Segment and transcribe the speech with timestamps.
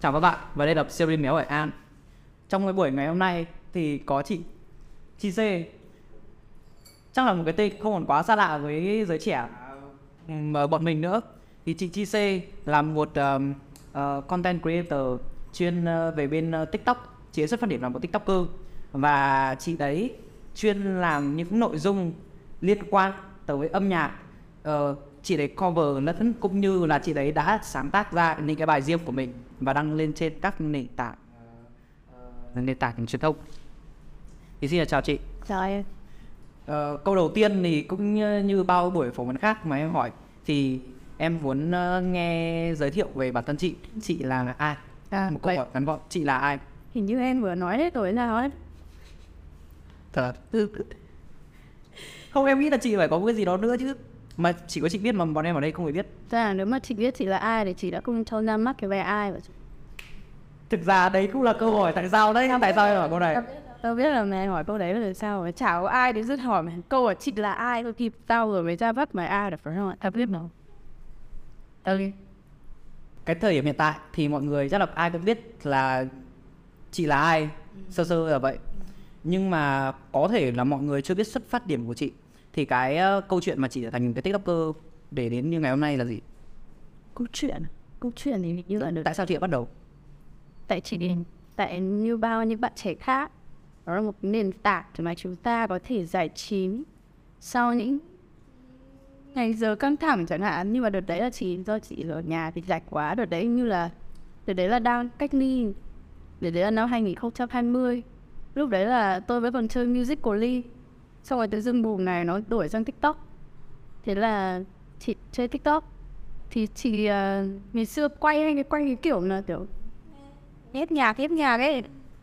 [0.00, 1.70] Chào các bạn, và đây là series Méo Hải An.
[2.48, 4.40] Trong cái buổi ngày hôm nay thì có chị
[5.18, 5.38] Chi C.
[7.12, 9.48] Chắc là một cái tên không còn quá xa lạ với giới trẻ.
[10.28, 11.20] Mà bọn mình nữa.
[11.66, 12.14] Thì chị Chi C
[12.68, 13.54] là một um,
[13.98, 15.20] uh, content creator
[15.52, 18.46] chuyên uh, về bên uh, TikTok Chị ấy xuất phát điểm là một TikToker.
[18.92, 20.14] Và chị đấy
[20.54, 22.12] chuyên làm những nội dung
[22.60, 23.12] liên quan
[23.46, 24.12] tới âm nhạc
[24.68, 28.56] uh, chị đấy cover lẫn cũng như là chị đấy đã sáng tác ra những
[28.56, 31.14] cái bài riêng của mình và đăng lên trên các nền tảng
[32.12, 33.36] ờ, nền tảng truyền thông.
[34.60, 35.18] Thì xin là chào chị.
[35.48, 35.84] Chào em.
[36.66, 39.92] Ờ, câu đầu tiên thì cũng như, như bao buổi phỏng vấn khác mà em
[39.92, 40.10] hỏi
[40.46, 40.80] thì
[41.18, 43.74] em muốn ờ, nghe giới thiệu về bản thân chị.
[44.02, 44.76] Chị là ai?
[45.10, 46.00] À, một câu vậy hỏi ngắn gọn.
[46.08, 46.58] Chị là ai?
[46.94, 48.50] Hình như em vừa nói hết rồi nào ấy?
[50.12, 50.32] Thật.
[52.30, 53.94] Không em nghĩ là chị phải có cái gì đó nữa chứ
[54.36, 56.06] mà chỉ có chị biết mà bọn em ở đây không phải biết.
[56.30, 58.56] Ra là nếu mà chị biết chị là ai thì chị đã không cho ra
[58.56, 59.38] mắt cái về ai và
[60.70, 63.18] thực ra đấy cũng là câu hỏi tại sao đấy tại sao em hỏi câu
[63.18, 63.36] này?
[63.82, 66.36] Tao biết là mày hỏi câu đấy là sao mà chả có ai đến dứt
[66.36, 69.26] hỏi mày câu hỏi chị là ai tôi kịp tao rồi mới ra bắt mày
[69.26, 69.96] ai được phải không ạ?
[70.00, 70.40] Tao biết nó
[71.82, 72.12] Tao đi
[73.24, 76.04] cái thời điểm hiện tại thì mọi người chắc là ai cũng biết là
[76.90, 77.48] chị là ai
[77.90, 78.58] sơ sơ là vậy.
[79.24, 82.12] Nhưng mà có thể là mọi người chưa biết xuất phát điểm của chị
[82.56, 84.76] thì cái câu chuyện mà chị trở thành cái tiktoker
[85.10, 86.20] để đến như ngày hôm nay là gì?
[87.14, 87.62] Câu chuyện
[88.00, 89.68] Câu chuyện thì như là được tại sao chị đã bắt đầu?
[90.68, 91.24] Tại chỉ đến
[91.56, 93.30] tại như bao những bạn trẻ khác
[93.86, 96.82] đó là một nền tảng để mà chúng ta có thể giải trí
[97.40, 97.98] sau những
[99.34, 100.72] ngày giờ căng thẳng chẳng hạn.
[100.72, 103.14] Nhưng mà đợt đấy là chỉ do chị ở nhà thì rảnh quá.
[103.14, 103.90] Đợt đấy như là
[104.46, 105.72] đợt đấy là đang cách ly.
[106.40, 108.02] Đợt đấy là năm 2020
[108.54, 110.62] lúc đấy là tôi vẫn còn chơi Musical.ly
[111.26, 113.26] xong rồi tự dưng bùm này nó đổi sang TikTok.
[114.04, 114.60] Thế là
[114.98, 115.92] chị chơi TikTok.
[116.50, 119.66] Thì chị uh, ngày xưa quay hay cái quay cái kiểu là kiểu
[120.72, 121.82] nhét nhạc nhét nhạc ấy.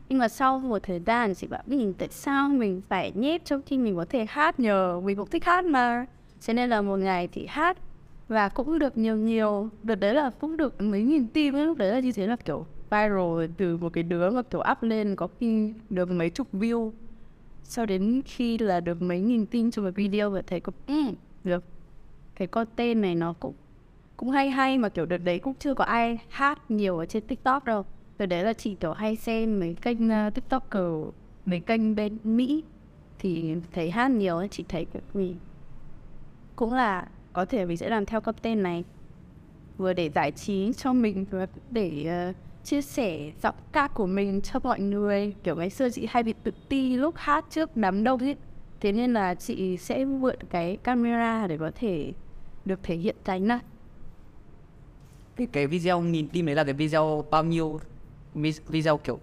[0.10, 3.62] Nhưng mà sau một thời gian chị bảo mình tại sao mình phải nhét trong
[3.66, 5.02] khi mình có thể hát nhờ?
[5.04, 6.06] Mình cũng thích hát mà.
[6.42, 7.78] Cho nên là một ngày thì hát
[8.28, 9.70] và cũng được nhiều nhiều.
[9.84, 11.66] Đợt đấy là cũng được mấy nghìn tim ấy.
[11.66, 14.84] lúc đấy là như thế là kiểu viral từ một cái đứa mà kiểu up
[14.84, 16.92] lên có khi được mấy chục view
[17.64, 21.02] sau đến khi là được mấy nghìn tin cho một video và thấy có ừ,
[21.44, 21.64] được
[22.36, 23.54] cái con tên này nó cũng
[24.18, 27.28] cũng hay hay mà kiểu đợt đấy cũng chưa có ai hát nhiều ở trên
[27.28, 27.86] tiktok đâu.
[28.18, 31.14] Đợt đấy là chị kiểu hay xem mấy kênh ờ, uh, tiktoker
[31.46, 32.64] mấy kênh bên mỹ
[33.20, 35.36] thì thấy hát nhiều chị thấy mình
[36.56, 38.84] cũng là có thể mình sẽ làm theo cấp tên này.
[39.78, 44.42] Vừa để giải trí cho mình vừa để uh, chia sẻ giọng ca của mình
[44.42, 45.36] cho mọi người.
[45.44, 48.36] Kiểu ngày xưa chị hay bị tự ti lúc hát trước đám đông ấy
[48.80, 52.14] thế nên là chị sẽ mượn cái camera để có thể
[52.66, 53.60] được thể hiện tránh này
[55.36, 57.80] cái, cái video nghìn tim đấy là cái video bao nhiêu?
[58.36, 59.20] Vi- video kiểu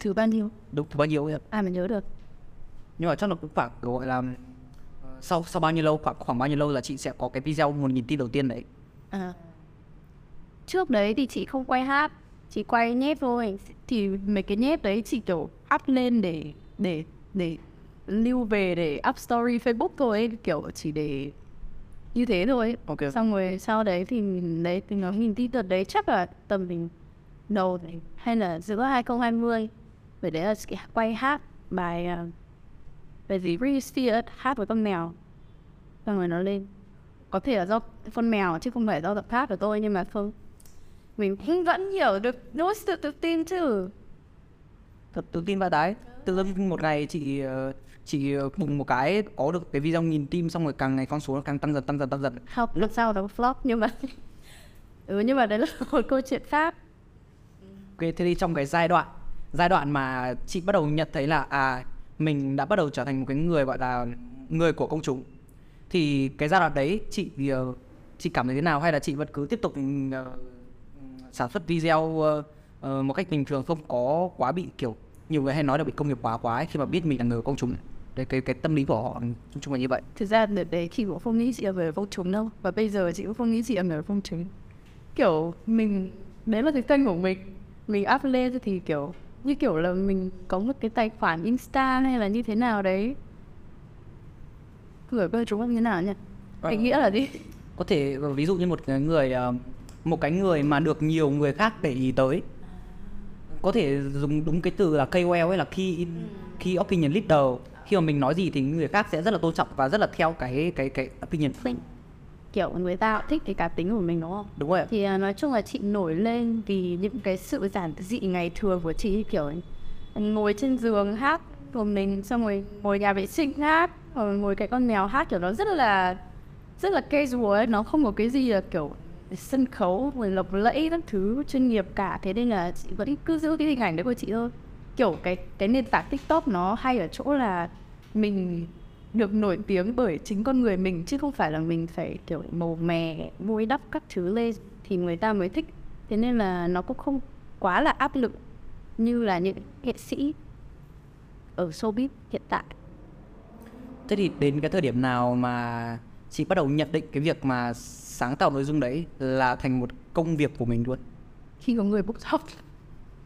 [0.00, 0.48] thứ bao nhiêu?
[0.72, 1.38] Đúng bao nhiêu ấy ạ?
[1.50, 2.04] ai mà nhớ được.
[2.98, 4.22] Nhưng mà chắc là cũng khoảng gọi là
[5.20, 7.40] sau sau bao nhiêu lâu khoảng khoảng bao nhiêu lâu là chị sẽ có cái
[7.40, 8.64] video một nghìn tim đầu tiên đấy.
[9.10, 9.32] À.
[10.66, 12.12] trước đấy thì chị không quay hát
[12.50, 13.58] chị quay nhép thôi.
[13.86, 17.56] Thì mấy cái nhép đấy chị kiểu up lên để để để
[18.06, 20.18] lưu về để up story facebook thôi.
[20.18, 21.30] Ấy, kiểu chỉ để
[22.14, 22.66] như thế thôi.
[22.66, 22.76] Ấy.
[22.86, 23.12] ok.
[23.12, 25.84] Xong rồi sau đấy thì mình đấy thì nó nhìn tin đợt đấy.
[25.84, 26.88] Chắc là tầm mình
[27.48, 29.68] đầu này hay là giữa 2020
[30.22, 30.54] bởi đấy là
[30.94, 31.40] quay hát
[31.70, 32.28] bài uh,
[33.28, 33.80] bài gì?
[33.80, 35.12] Spears hát với con mèo.
[36.06, 36.66] Xong rồi nó lên.
[37.30, 37.80] Có thể là do
[38.14, 40.32] con mèo chứ không phải do tập hát của tôi nhưng mà không
[41.16, 43.88] mình cũng vẫn hiểu được nỗi sự tự tin chứ.
[45.12, 45.94] Thật tự tin vào đấy
[46.24, 47.72] tự dưng một ngày chị ờ,
[48.04, 51.06] chị ờ, bùng một cái có được cái video nghìn tim xong rồi càng ngày
[51.06, 52.36] con số nó càng tăng dần tăng dần tăng dần.
[52.46, 53.88] Học lúc sau nó flop nhưng mà
[55.06, 56.74] ừ nhưng mà đấy là một câu chuyện khác.
[57.98, 59.06] Ok thế thì trong cái giai đoạn
[59.52, 61.84] giai đoạn mà chị bắt đầu nhận thấy là à
[62.18, 64.06] mình đã bắt đầu trở thành một cái người gọi là
[64.48, 65.22] người của công chúng
[65.90, 67.72] thì cái giai đoạn đấy chị ờ,
[68.18, 68.80] chị cảm thấy thế nào?
[68.80, 69.74] Hay là chị vẫn cứ tiếp tục
[70.12, 70.32] ờ,
[71.32, 72.42] sản xuất video ờ,
[72.80, 74.96] ờ, một cách bình thường không có quá bị kiểu
[75.28, 77.18] nhiều người hay nói là bị công nghiệp hóa quá ấy, khi mà biết mình
[77.18, 77.74] là người công chúng.
[78.16, 79.20] Đấy cái cái tâm lý của họ
[79.52, 80.02] chung chung là như vậy.
[80.16, 82.88] Thực ra đợt đấy chị cũng không nghĩ là người công chúng đâu và bây
[82.88, 84.44] giờ chị cũng không nghĩ là người công chúng.
[85.14, 86.10] Kiểu mình
[86.46, 87.38] đấy là cái kênh của mình.
[87.88, 89.14] Mình up lên thì kiểu
[89.44, 92.82] như kiểu là mình có một cái tài khoản insta hay là như thế nào
[92.82, 93.14] đấy.
[95.10, 96.12] Gửi công chúng như thế nào nhỉ?
[96.62, 97.28] Cái nghĩa là gì
[97.76, 99.54] có thể ờ, ví dụ như một người ờ,
[100.06, 102.42] một cái người mà được nhiều người khác để ý tới.
[103.62, 106.08] Có thể dùng đúng cái từ là KOL ấy là key in,
[106.64, 107.60] key opinion leader.
[107.86, 110.00] Khi mà mình nói gì thì người khác sẽ rất là tôn trọng và rất
[110.00, 111.52] là theo cái cái cái opinion.
[112.52, 114.46] Kiểu người ta thích cái cá tính của mình đúng không?
[114.56, 117.92] Đúng rồi thì à, nói chung là chị nổi lên vì những cái sự giản
[117.98, 119.52] dị ngày thường của chị kiểu
[120.14, 121.40] ngồi trên giường hát
[121.74, 125.28] của mình xong rồi ngồi nhà vệ sinh hát rồi ngồi cái con mèo hát
[125.28, 126.16] kiểu nó rất là
[126.80, 128.90] rất là casual ấy nó không có cái gì là kiểu
[129.34, 132.18] sân khấu rồi lộng lẫy các thứ, chuyên nghiệp cả.
[132.22, 134.50] Thế nên là chị vẫn cứ giữ cái hình ảnh đấy của chị thôi.
[134.96, 137.68] Kiểu cái cái nền tảng tiktok nó hay ở chỗ là
[138.14, 138.66] mình
[139.14, 142.42] được nổi tiếng bởi chính con người mình, chứ không phải là mình phải, kiểu,
[142.52, 145.66] màu mè bôi đắp các thứ lên thì người ta mới thích.
[146.08, 147.20] Thế nên là nó cũng không
[147.58, 148.32] quá là áp lực
[148.98, 150.34] như là những nghệ sĩ
[151.56, 152.64] ở showbiz hiện tại.
[154.08, 155.98] Thế thì đến cái thời điểm nào mà
[156.30, 157.72] chị bắt đầu nhận định cái việc mà
[158.16, 160.98] sáng tạo nội dung đấy là thành một công việc của mình luôn.
[161.60, 162.38] Khi có người book job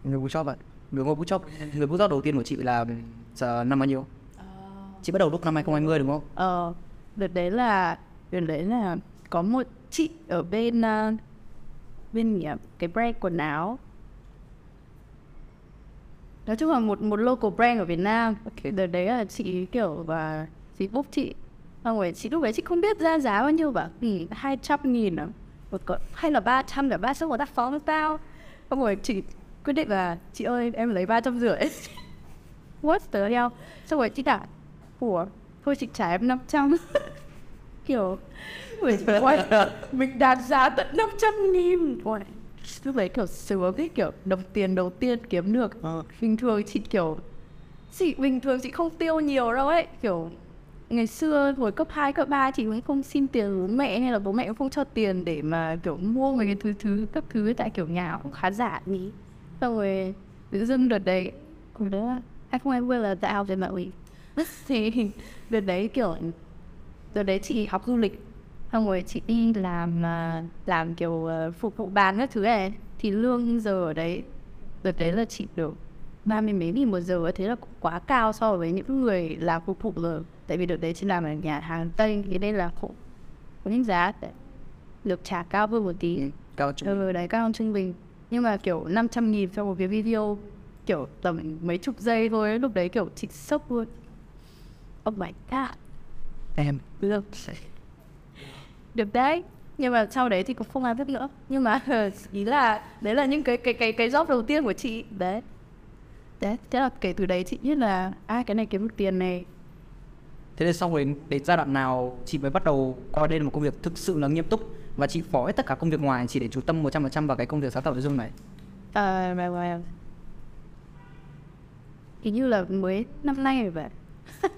[0.04, 0.54] người bookshop ạ.
[0.90, 1.44] Người ngồi bookshop
[1.74, 2.84] người bookshop đầu tiên của chị là
[3.34, 4.06] giờ năm bao nhiêu?
[5.02, 6.22] Chị bắt đầu lúc năm 2020 đúng không?
[6.34, 6.74] Ờ
[7.16, 7.98] đợt đấy là
[8.30, 8.96] đợt đấy là
[9.30, 11.20] có một chị ở bên uh,
[12.12, 12.56] bên ạ?
[12.78, 13.78] cái brand quần áo.
[16.46, 18.36] Nói chung là một một local brand ở Việt Nam.
[18.44, 18.72] Ok.
[18.74, 20.46] đợt đấy là chị kiểu và
[20.78, 21.34] chị book chị
[21.84, 24.58] xong rồi chị lúc đấy chị không biết ra giá bao nhiêu bảo ừ, hai
[24.62, 25.26] trăm nghìn à?
[25.70, 28.18] Một cỡ hay là ba trăm là ba trăm người ta phó với tao
[28.70, 29.22] xong rồi chị
[29.64, 31.58] quyết định là chị ơi em lấy ba trăm rưỡi.
[32.82, 33.48] What the hell?
[33.86, 34.46] Xong rồi chị bảo
[35.00, 35.26] của
[35.64, 36.76] thôi chị trả em 500
[37.86, 38.18] kiểu
[38.80, 38.98] ôi,
[39.92, 41.98] mình đạt giá tận 500 nghìn.
[42.04, 42.20] Ôi,
[42.84, 45.82] lúc đấy kiểu sướng ấy kiểu đồng tiền đầu tiên kiếm được.
[45.82, 46.02] Ờ.
[46.20, 47.18] bình thường chị kiểu
[47.92, 50.30] chị bình thường chị không tiêu nhiều đâu ấy kiểu
[50.90, 54.12] ngày xưa hồi cấp 2, cấp 3 chị cũng không xin tiền bố mẹ hay
[54.12, 57.06] là bố mẹ cũng không cho tiền để mà kiểu mua mấy cái thứ thứ
[57.12, 59.10] các thứ tại kiểu nhà cũng khá giả ý
[59.60, 60.14] xong rồi
[60.50, 61.32] tự dưng đợt đấy
[61.72, 62.18] hồi đó
[62.50, 63.90] 2020 là tạo về mạng ủy
[64.66, 65.10] thì
[65.50, 66.16] đợt đấy kiểu
[67.14, 68.22] đợt đấy chị học du lịch
[68.72, 72.72] xong rồi chị đi làm à, làm kiểu à, phục vụ bàn các thứ này
[72.98, 74.22] thì lương giờ ở đấy
[74.82, 75.74] đợt đấy là chị được
[76.24, 79.36] ba mươi mấy nghìn một giờ thế là cũng quá cao so với những người
[79.40, 82.38] làm phục vụ rồi tại vì đợt đấy chị làm ở nhà hàng tây thế
[82.38, 82.94] nên là cũng
[83.64, 84.12] có những giá
[85.04, 86.20] được trả cao hơn một tí.
[86.56, 87.94] Cao trung ừ đấy cao hơn trung bình.
[88.30, 90.38] Nhưng mà kiểu 500 nghìn cho một cái video
[90.86, 93.86] kiểu tầm mấy chục giây thôi lúc đấy kiểu chị sốc luôn.
[95.08, 95.70] Oh my god.
[96.56, 97.24] Em được.
[98.94, 99.42] được đấy.
[99.78, 101.28] Nhưng mà sau đấy thì cũng không ai biết nữa.
[101.48, 101.80] Nhưng mà
[102.32, 105.04] ý là đấy là những cái cái cái cái job đầu tiên của chị.
[105.18, 105.42] Đấy.
[106.40, 109.18] Đấy thế là kể từ đấy chị biết là ai cái này kiếm được tiền
[109.18, 109.44] này
[110.60, 113.44] thế nên xong rồi đến giai đoạn nào, chị mới bắt đầu coi đây là
[113.44, 114.74] một công việc thực sự là nghiêm túc?
[114.96, 117.36] Và chị bỏ hết tất cả công việc ngoài, chỉ để chú tâm 100% vào
[117.36, 118.30] cái công việc sáng tạo nội dung này?
[118.92, 119.80] À mà mà
[122.22, 123.88] hình như là mới năm nay rồi vậy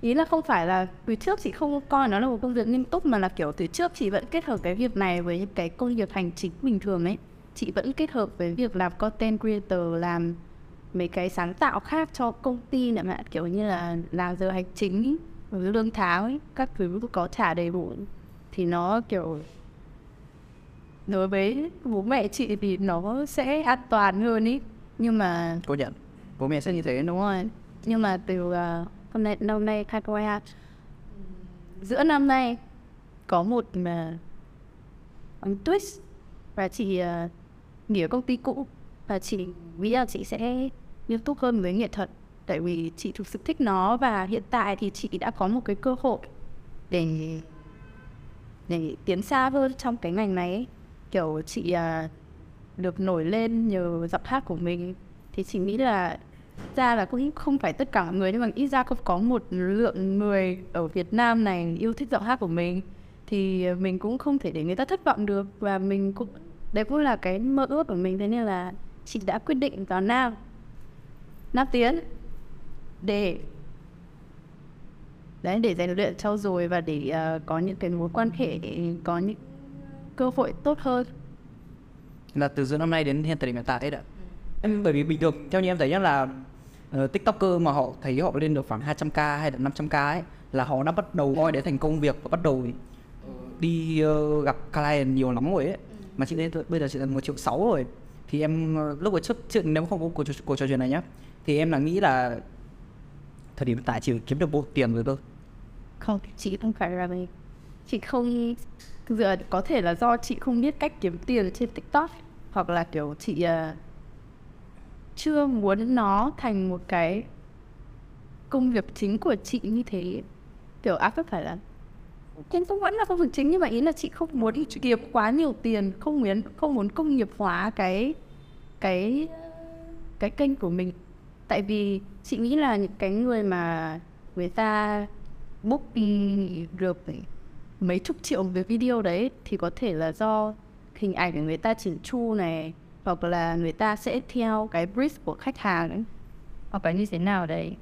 [0.00, 2.68] ý là không phải là từ trước chị không coi nó là một công việc
[2.68, 5.38] nghiêm túc, mà là kiểu từ trước chị vẫn kết hợp cái việc này với
[5.38, 7.18] những cái công việc hành chính bình thường ấy.
[7.54, 10.34] Chị vẫn kết hợp với việc làm content creator, làm
[10.94, 14.50] mấy cái sáng tạo khác cho công ty nữa mà kiểu như là làm giờ
[14.50, 15.16] hành chính
[15.50, 17.92] với lương tháng ấy các thứ có trả đầy đủ.
[18.52, 19.38] Thì nó kiểu
[21.06, 24.60] đối với bố mẹ chị thì nó sẽ an toàn hơn ý.
[24.98, 25.92] Nhưng mà cô nhận
[26.38, 27.02] bố mẹ sẽ như thế.
[27.02, 27.48] Đúng rồi.
[27.84, 30.40] Nhưng mà từ uh, hôm nay năm nay khai qua
[31.82, 32.56] giữa năm nay
[33.26, 34.18] có một mà
[35.40, 36.00] ông twist
[36.54, 37.30] và chị uh,
[37.88, 38.66] nghỉ ở công ty cũ.
[39.06, 39.46] Và chị
[39.78, 40.68] nghĩ là chị sẽ
[41.08, 42.10] nghiêm túc hơn với nghệ thuật.
[42.46, 45.60] Tại vì chị thực sự thích nó và hiện tại thì chị đã có một
[45.64, 46.18] cái cơ hội
[46.90, 47.40] để
[48.68, 50.66] để tiến xa hơn trong cái ngành này ấy.
[51.10, 52.08] kiểu chị à,
[52.76, 54.94] được nổi lên nhờ giọng hát của mình.
[55.32, 56.18] Thì chị nghĩ là
[56.76, 59.18] ra là cũng không phải tất cả mọi người nhưng mà ít ra cũng có
[59.18, 62.80] một lượng người ở Việt Nam này yêu thích giọng hát của mình.
[63.26, 66.28] Thì mình cũng không thể để người ta thất vọng được và mình cũng
[66.72, 68.18] đấy cũng là cái mơ ước của mình.
[68.18, 68.72] Thế nên là
[69.04, 70.34] chị đã quyết định vào Nam.
[71.54, 72.00] Nam tiến.
[73.02, 73.38] Để.
[75.42, 78.58] Đấy để rèn luyện trau dồi và để ờ, có những cái mối quan hệ
[79.04, 79.36] có những
[80.16, 81.06] cơ hội tốt hơn.
[82.34, 84.02] Là từ giữa năm nay đến hiện thời điểm hiện tại ấy đã
[84.62, 86.28] em bởi vì bình thường theo như em thấy nhá là
[86.96, 90.64] uh, tiktoker mà họ thấy họ lên được khoảng 200k hay là 500k ấy là
[90.64, 92.66] họ đã bắt đầu coi đấy thành công việc và bắt đầu
[93.60, 95.76] đi ờ, gặp client nhiều lắm rồi ấy.
[96.16, 97.86] Mà chị lên bây giờ chị là một triệu sáu rồi.
[98.28, 100.88] Thì em lúc ở trước chuyện nếu không có cuộc, trò- cuộc trò chuyện này
[100.88, 101.02] nhá
[101.46, 102.40] thì em là nghĩ là
[103.56, 105.16] thời điểm hiện tại chỉ kiếm được bộ tiền rồi thôi
[105.98, 107.26] không chị không phải là mình
[107.86, 108.54] chị không
[109.08, 112.10] dựa có thể là do chị không biết cách kiếm tiền trên tiktok
[112.50, 113.76] hoặc là kiểu chị uh,
[115.16, 117.22] chưa muốn nó thành một cái
[118.48, 120.22] công việc chính của chị như thế
[120.82, 121.58] kiểu áp không phải là
[122.50, 124.98] Trên không vẫn là công việc chính nhưng mà ý là chị không muốn kiếm
[125.12, 128.14] quá nhiều tiền, không muốn không muốn công nghiệp hóa cái
[128.80, 129.28] cái
[130.18, 130.92] cái kênh của mình.
[131.48, 134.00] Tại vì chị nghĩ là những cái người mà
[134.36, 135.06] người ta
[135.62, 137.04] book đi được
[137.80, 140.54] mấy chục triệu về video đấy thì có thể là do
[140.94, 142.72] hình ảnh của người ta chỉnh chu này
[143.04, 146.04] hoặc là người ta sẽ theo cái brief của khách hàng ấy.
[146.70, 147.76] hoặc là như thế nào đấy?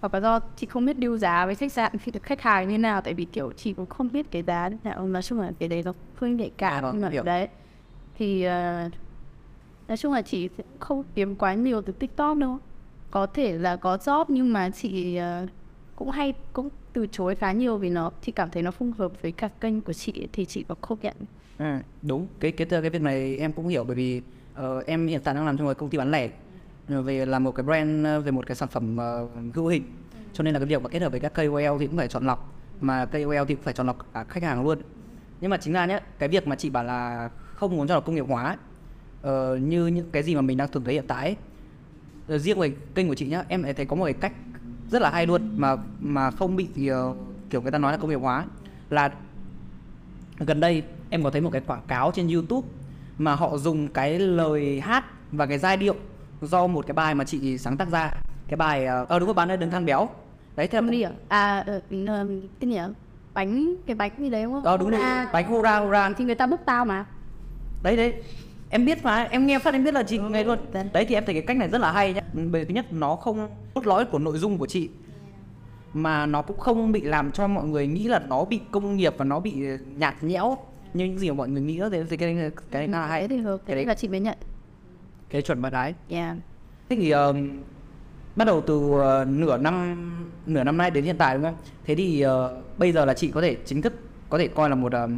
[0.00, 2.68] Hoặc là do chị không biết điêu giá với khách sạn khi được khách hàng
[2.68, 5.52] như nào tại vì kiểu chị cũng không biết cái giá nào nói chung là
[5.58, 7.48] cái đấy nó hơi nhạy cảm vâng, nhưng mà đấy.
[8.18, 8.88] Thì ờ,
[9.88, 12.58] nói chung là chị không kiếm quá nhiều từ tiktok đâu.
[13.10, 15.48] Có thể là có job nhưng mà chị uh,
[15.96, 19.22] cũng hay cũng từ chối khá nhiều vì nó chị cảm thấy nó không hợp
[19.22, 21.16] với cả kênh của chị thì chị có không nhận
[21.58, 21.64] Ừ,
[22.02, 22.26] đúng.
[22.40, 25.46] Cái cái cái việc này em cũng hiểu bởi vì uh, em hiện tại đang
[25.46, 26.30] làm trong một công ty bán lẻ.
[26.88, 29.82] Ờ, về làm một cái brand về một cái sản phẩm ờ, hữu hình.
[30.32, 32.26] Cho nên là cái việc mà kết hợp với các KOL thì cũng phải chọn
[32.26, 32.52] lọc.
[32.80, 34.78] Mà KOL thì cũng phải chọn lọc cả khách hàng luôn.
[35.40, 38.00] Nhưng mà chính ra nhé cái việc mà chị bảo là không muốn cho nó
[38.00, 38.56] công nghiệp hóa
[39.22, 41.36] ờ, như những cái gì mà mình đang thường thấy hiện tại ấy,
[42.28, 44.32] ờ, riêng về kênh của chị nhá em lại thấy có một cái cách
[44.90, 47.14] rất là hay luôn mà mà không bị ờ,
[47.50, 48.44] kiểu người ta nói là công nghiệp hóa
[48.90, 49.10] là
[50.38, 52.68] gần đây em có thấy một cái quảng cáo trên YouTube
[53.18, 55.94] mà họ dùng cái lời hát và cái giai điệu
[56.42, 58.10] do một cái bài mà chị sáng tác ra
[58.48, 60.08] cái bài ờ ờ, đúng rồi bạn ơi đừng than béo
[60.56, 61.10] đấy theo đi à?
[61.28, 62.26] À, ờ, ờ,
[62.60, 62.78] cái gì?
[63.34, 64.64] Bánh, cái bánh gì đấy đúng không?
[64.64, 67.04] đó đúng rồi À, bánh hura hura thì người ta bốc tao mà.
[67.82, 68.22] đấy đấy
[68.76, 70.58] em biết mà em nghe phát em biết là chị nghe luôn.
[70.92, 72.20] Đấy thì em thấy cái cách này rất là hay nhá.
[72.52, 74.88] Bởi thứ nhất nó không cốt lõi của nội dung của chị
[75.92, 79.14] mà nó cũng không bị làm cho mọi người nghĩ là nó bị công nghiệp
[79.18, 79.52] và nó bị
[79.96, 80.56] nhạt nhẽo
[80.94, 81.78] như những gì mà mọi người nghĩ.
[81.78, 83.20] Đó thì thì cái cái cái này là hay.
[83.20, 83.84] Thế thì hợp, cái thế đấy.
[83.84, 84.38] là chị mới nhận.
[85.30, 85.94] cái chuẩn bạn gái.
[86.08, 86.36] Yeah.
[86.88, 87.34] thế thì ờ,
[88.36, 89.96] bắt đầu từ ờ, nửa năm
[90.46, 91.56] nửa năm nay đến hiện tại đúng không?
[91.84, 93.92] Thế thì ờ, bây giờ là chị có thể chính thức
[94.28, 95.08] có thể coi là một ờ,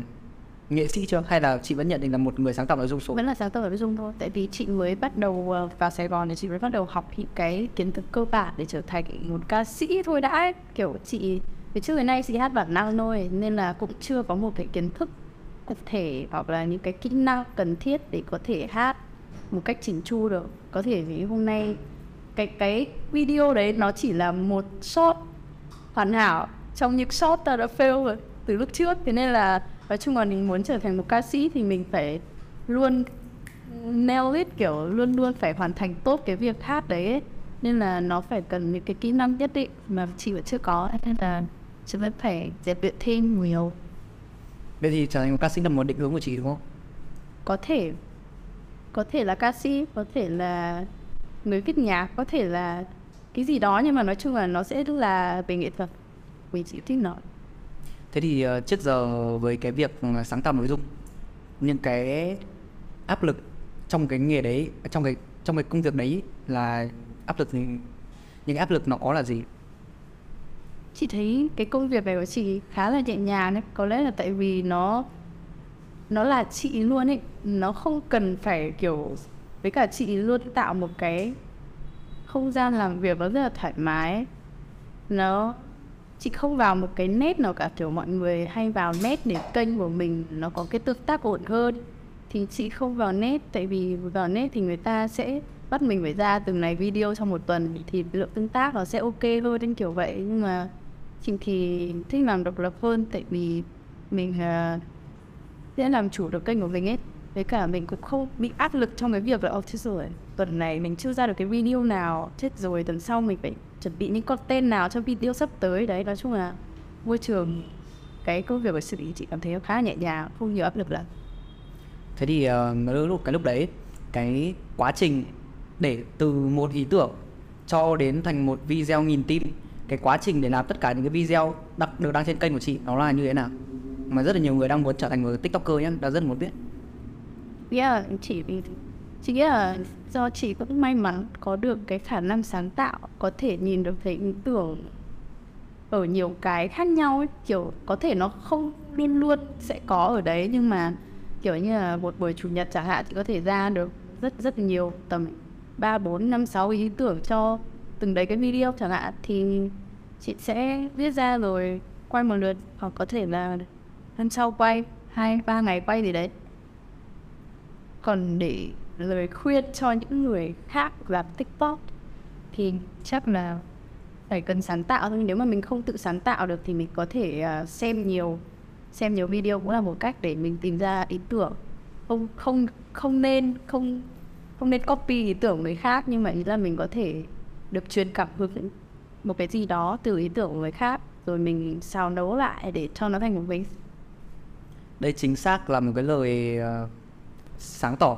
[0.71, 2.89] nghệ sĩ chưa hay là chị vẫn nhận định là một người sáng tạo nội
[2.89, 4.13] dung số Vẫn là sáng tạo nội dung thôi.
[4.19, 6.85] Tại vì chị mới bắt đầu ờ, vào Sài Gòn thì chị mới bắt đầu
[6.85, 10.29] học những cái kiến thức cơ bản để trở thành một ca sĩ thôi đã.
[10.29, 10.53] ấy.
[10.75, 11.41] Kiểu chị,
[11.73, 14.53] từ trước đến nay chị hát bản năng thôi nên là cũng chưa có một
[14.57, 15.09] cái kiến thức
[15.67, 18.97] cụ thể hoặc là những cái kỹ năng cần thiết để có thể hát
[19.51, 20.51] một cách chỉnh chu được.
[20.71, 21.77] Có thể vì hôm nay
[22.35, 25.17] cái cái video đấy nó chỉ là một shot
[25.95, 29.63] hoàn hảo trong những shot ta đã fail rồi từ lúc trước thế nên là
[29.89, 32.21] nói chung là mình muốn trở thành một ca sĩ thì mình phải
[32.67, 33.05] luôn
[33.85, 37.23] nail it kiểu luôn luôn phải hoàn thành tốt cái việc hát đấy ấy.
[37.63, 40.59] nên là nó phải cần những cái kỹ năng nhất định mà chị vẫn chưa
[40.59, 41.43] có nên là
[41.87, 43.73] chị vẫn phải rèn luyện thêm nhiều.
[44.81, 46.59] Vậy thì trở thành một ca sĩ là một định hướng của chị đúng không?
[47.45, 47.93] Có thể.
[48.93, 50.85] Có thể là ca sĩ có thể là
[51.45, 52.85] người viết nhạc có thể là
[53.35, 55.91] cái gì đó nhưng mà nói chung là nó sẽ là về nghệ thuật.
[56.53, 57.17] Vì chị thích nói
[58.19, 60.81] thế thì ờ, trước giờ với cái việc ừ, sáng tạo nội dung,
[61.61, 62.37] những cái
[63.07, 63.37] áp lực
[63.89, 66.89] trong cái nghề đấy, trong cái trong cái công việc đấy là
[67.27, 67.79] áp lực những
[68.47, 69.43] cái áp lực nó có là gì?
[70.95, 73.63] Chị thấy cái công việc này của chị khá là nhẹ nhàng đấy.
[73.75, 75.05] Có lẽ là tại vì nó
[76.11, 77.21] Nó là chị luôn ấy.
[77.45, 79.17] Nó không cần phải, kiểu,
[79.63, 81.35] Với cả chị luôn tạo một cái
[82.27, 84.27] Không gian làm việc nó rất là thoải mái ấy.
[85.09, 85.55] Nó
[86.19, 89.37] Chị không vào một cái nét nào cả Kiểu mọi người hay vào nét để
[89.55, 91.75] kênh của mình Nó có cái tương tác ổn hơn.
[92.31, 96.03] Thì chị không vào nét Tại vì vào nét thì người ta sẽ bắt mình
[96.03, 99.23] phải ra từng này video trong một tuần thì lượng tương tác nó sẽ ok
[99.23, 100.15] hơn đến kiểu vậy.
[100.19, 100.69] Nhưng mà
[101.23, 103.63] chị thì thích làm độc lập hơn tại vì
[104.11, 104.83] mình uh,
[105.77, 106.99] sẽ làm chủ được kênh của mình ấy.
[107.35, 110.07] Với cả mình cũng không bị áp lực trong cái việc là oh, rồi
[110.39, 112.31] tuần này mình chưa ra được cái video nào.
[112.37, 115.87] Chết rồi tuần sau mình phải chuẩn bị những content nào cho video sắp tới.
[115.87, 116.53] Đấy nói chung là
[117.05, 117.63] môi trường
[118.25, 120.77] cái công việc của xử lý chị cảm thấy khá nhẹ nhàng không nhiều áp
[120.77, 121.05] lực lắm.
[122.17, 123.69] Thế thì ờ, lúc cái lúc đấy
[124.13, 125.25] cái quá trình
[125.81, 127.11] để từ một ý tưởng
[127.67, 129.43] cho đến thành một video nghìn tim
[129.89, 132.53] cái quá trình để làm tất cả những cái video đặc được đăng trên kênh
[132.53, 133.49] của chị nó là như thế nào?
[134.09, 136.39] Mà rất là nhiều người đang muốn trở thành một tiktoker nhé đã rất muốn
[136.39, 136.51] biết.
[137.71, 138.43] Yeah, chị
[139.23, 139.77] chị nghĩ là
[140.13, 143.83] do chị cũng may mắn có được cái khả năng sáng tạo, có thể nhìn
[143.83, 144.79] được thấy ý tưởng
[145.91, 147.27] ở nhiều cái khác nhau ấy.
[147.47, 150.93] Kiểu có thể nó không luôn luôn sẽ có ở đấy, nhưng mà
[151.43, 154.35] kiểu như là một buổi chủ nhật chẳng hạn chị có thể ra được rất
[154.39, 155.27] rất nhiều tầm
[155.77, 157.59] ba, bốn, năm, sáu ý tưởng cho
[157.99, 159.15] từng đấy cái video chẳng hạn.
[159.23, 159.61] Thì
[160.21, 163.59] chị sẽ viết ra rồi quay một lượt, hoặc có thể là
[164.19, 166.31] hôm sau quay hai, ba ngày quay gì đấy.
[168.03, 171.81] Còn để lời khuyên cho những người khác làm tiktok
[172.53, 172.75] thì
[173.05, 173.59] chắc là
[174.29, 175.25] phải cần sáng tạo thôi.
[175.27, 178.39] Nếu mà mình không tự sáng tạo được thì mình có thể à, xem nhiều
[178.93, 181.55] xem nhiều video cũng là một cách để mình tìm ra ý tưởng.
[182.09, 184.03] Không không không nên không
[184.59, 187.23] không nên copy ý tưởng người khác nhưng mà ý là mình có thể
[187.71, 188.71] được truyền cảm hứng
[189.25, 192.73] một cái gì đó từ ý tưởng của người khác rồi mình xào nấu lại
[192.73, 193.65] để cho nó thành một cái
[195.01, 196.91] đây chính xác là một cái lời uh,
[197.59, 198.17] sáng tỏ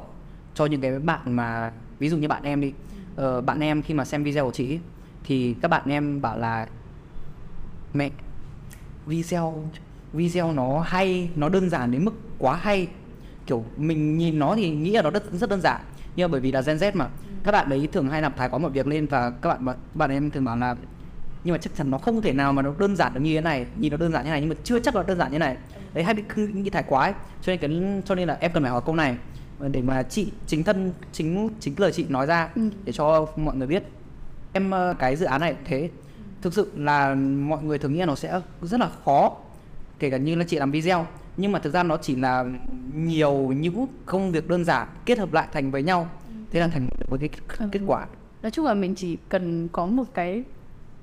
[0.54, 2.72] cho những cái bạn mà ví dụ như bạn em đi
[3.16, 4.78] Ờ, bạn em khi mà xem video của chị
[5.24, 6.66] thì các bạn em bảo là
[7.94, 8.10] mẹ
[9.06, 9.64] video
[10.12, 12.88] video nó hay nó đơn giản đến mức quá hay.
[13.46, 15.80] Kiểu mình nhìn nó thì nghĩ là nó rất rất đơn giản.
[16.16, 17.08] Nhưng mà bởi vì là Gen Z mà
[17.44, 20.10] các bạn đấy thường hay làm thái quá một việc lên và các bạn bạn
[20.10, 20.76] em thường bảo là
[21.44, 23.40] nhưng mà chắc chắn nó không thể nào mà nó đơn giản được như thế
[23.40, 25.38] này nhìn nó đơn giản như này nhưng mà chưa chắc là đơn giản như
[25.38, 25.56] này.
[25.94, 27.12] Đấy hay bị nghĩ thái quá ấy.
[27.42, 29.16] cho nên cái cho nên là em cần phải hỏi câu này
[29.68, 32.70] để mà chị chính thân chính chính lời chị nói ra Ừ.
[32.84, 33.82] để cho mọi người biết.
[34.52, 35.90] Em ờ, cái dự án này cũng thế.
[36.42, 39.36] Thực sự là mọi người thường nghĩ nó sẽ rất là khó
[39.98, 41.06] kể cả như là chị làm video.
[41.36, 42.44] Nhưng mà thực ra nó chỉ là
[42.94, 46.08] nhiều những công việc đơn giản kết hợp lại thành với nhau.
[46.50, 48.06] Thế là thành một cái kết, kết quả.
[48.42, 50.44] Nói chung là mình chỉ cần có một cái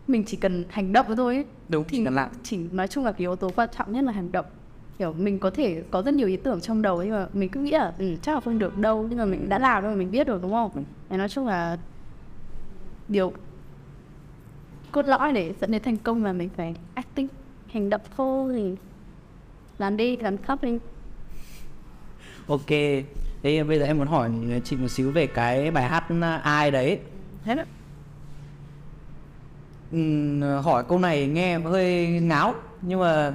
[0.07, 1.45] mình chỉ cần hành động thôi ấy.
[1.69, 2.29] đúng chỉ cần làm.
[2.43, 4.45] chỉ nói chung là cái yếu tố quan trọng nhất là hành động
[4.99, 7.59] kiểu mình có thể có rất nhiều ý tưởng trong đầu nhưng mà mình cứ
[7.59, 9.05] nghĩ là ừ, chắc là không được đâu.
[9.09, 10.71] Nhưng mà mình đã làm rồi mình biết rồi đúng không?
[11.09, 11.17] Ừ.
[11.17, 11.77] Nói chung là
[13.07, 13.33] điều
[14.91, 17.27] cốt lõi để dẫn đến thành công là mình phải acting
[17.67, 18.75] hành động thôi thì
[19.77, 20.77] làm đi làm khắp đi.
[22.47, 22.67] Ok.
[23.43, 24.31] Thế bây giờ em muốn hỏi
[24.63, 26.03] chị một xíu về cái bài hát
[26.43, 26.99] ai đấy.
[27.43, 27.65] Hết ạ.
[29.91, 33.33] Ừm, hỏi câu này nghe hơi ngáo nhưng mà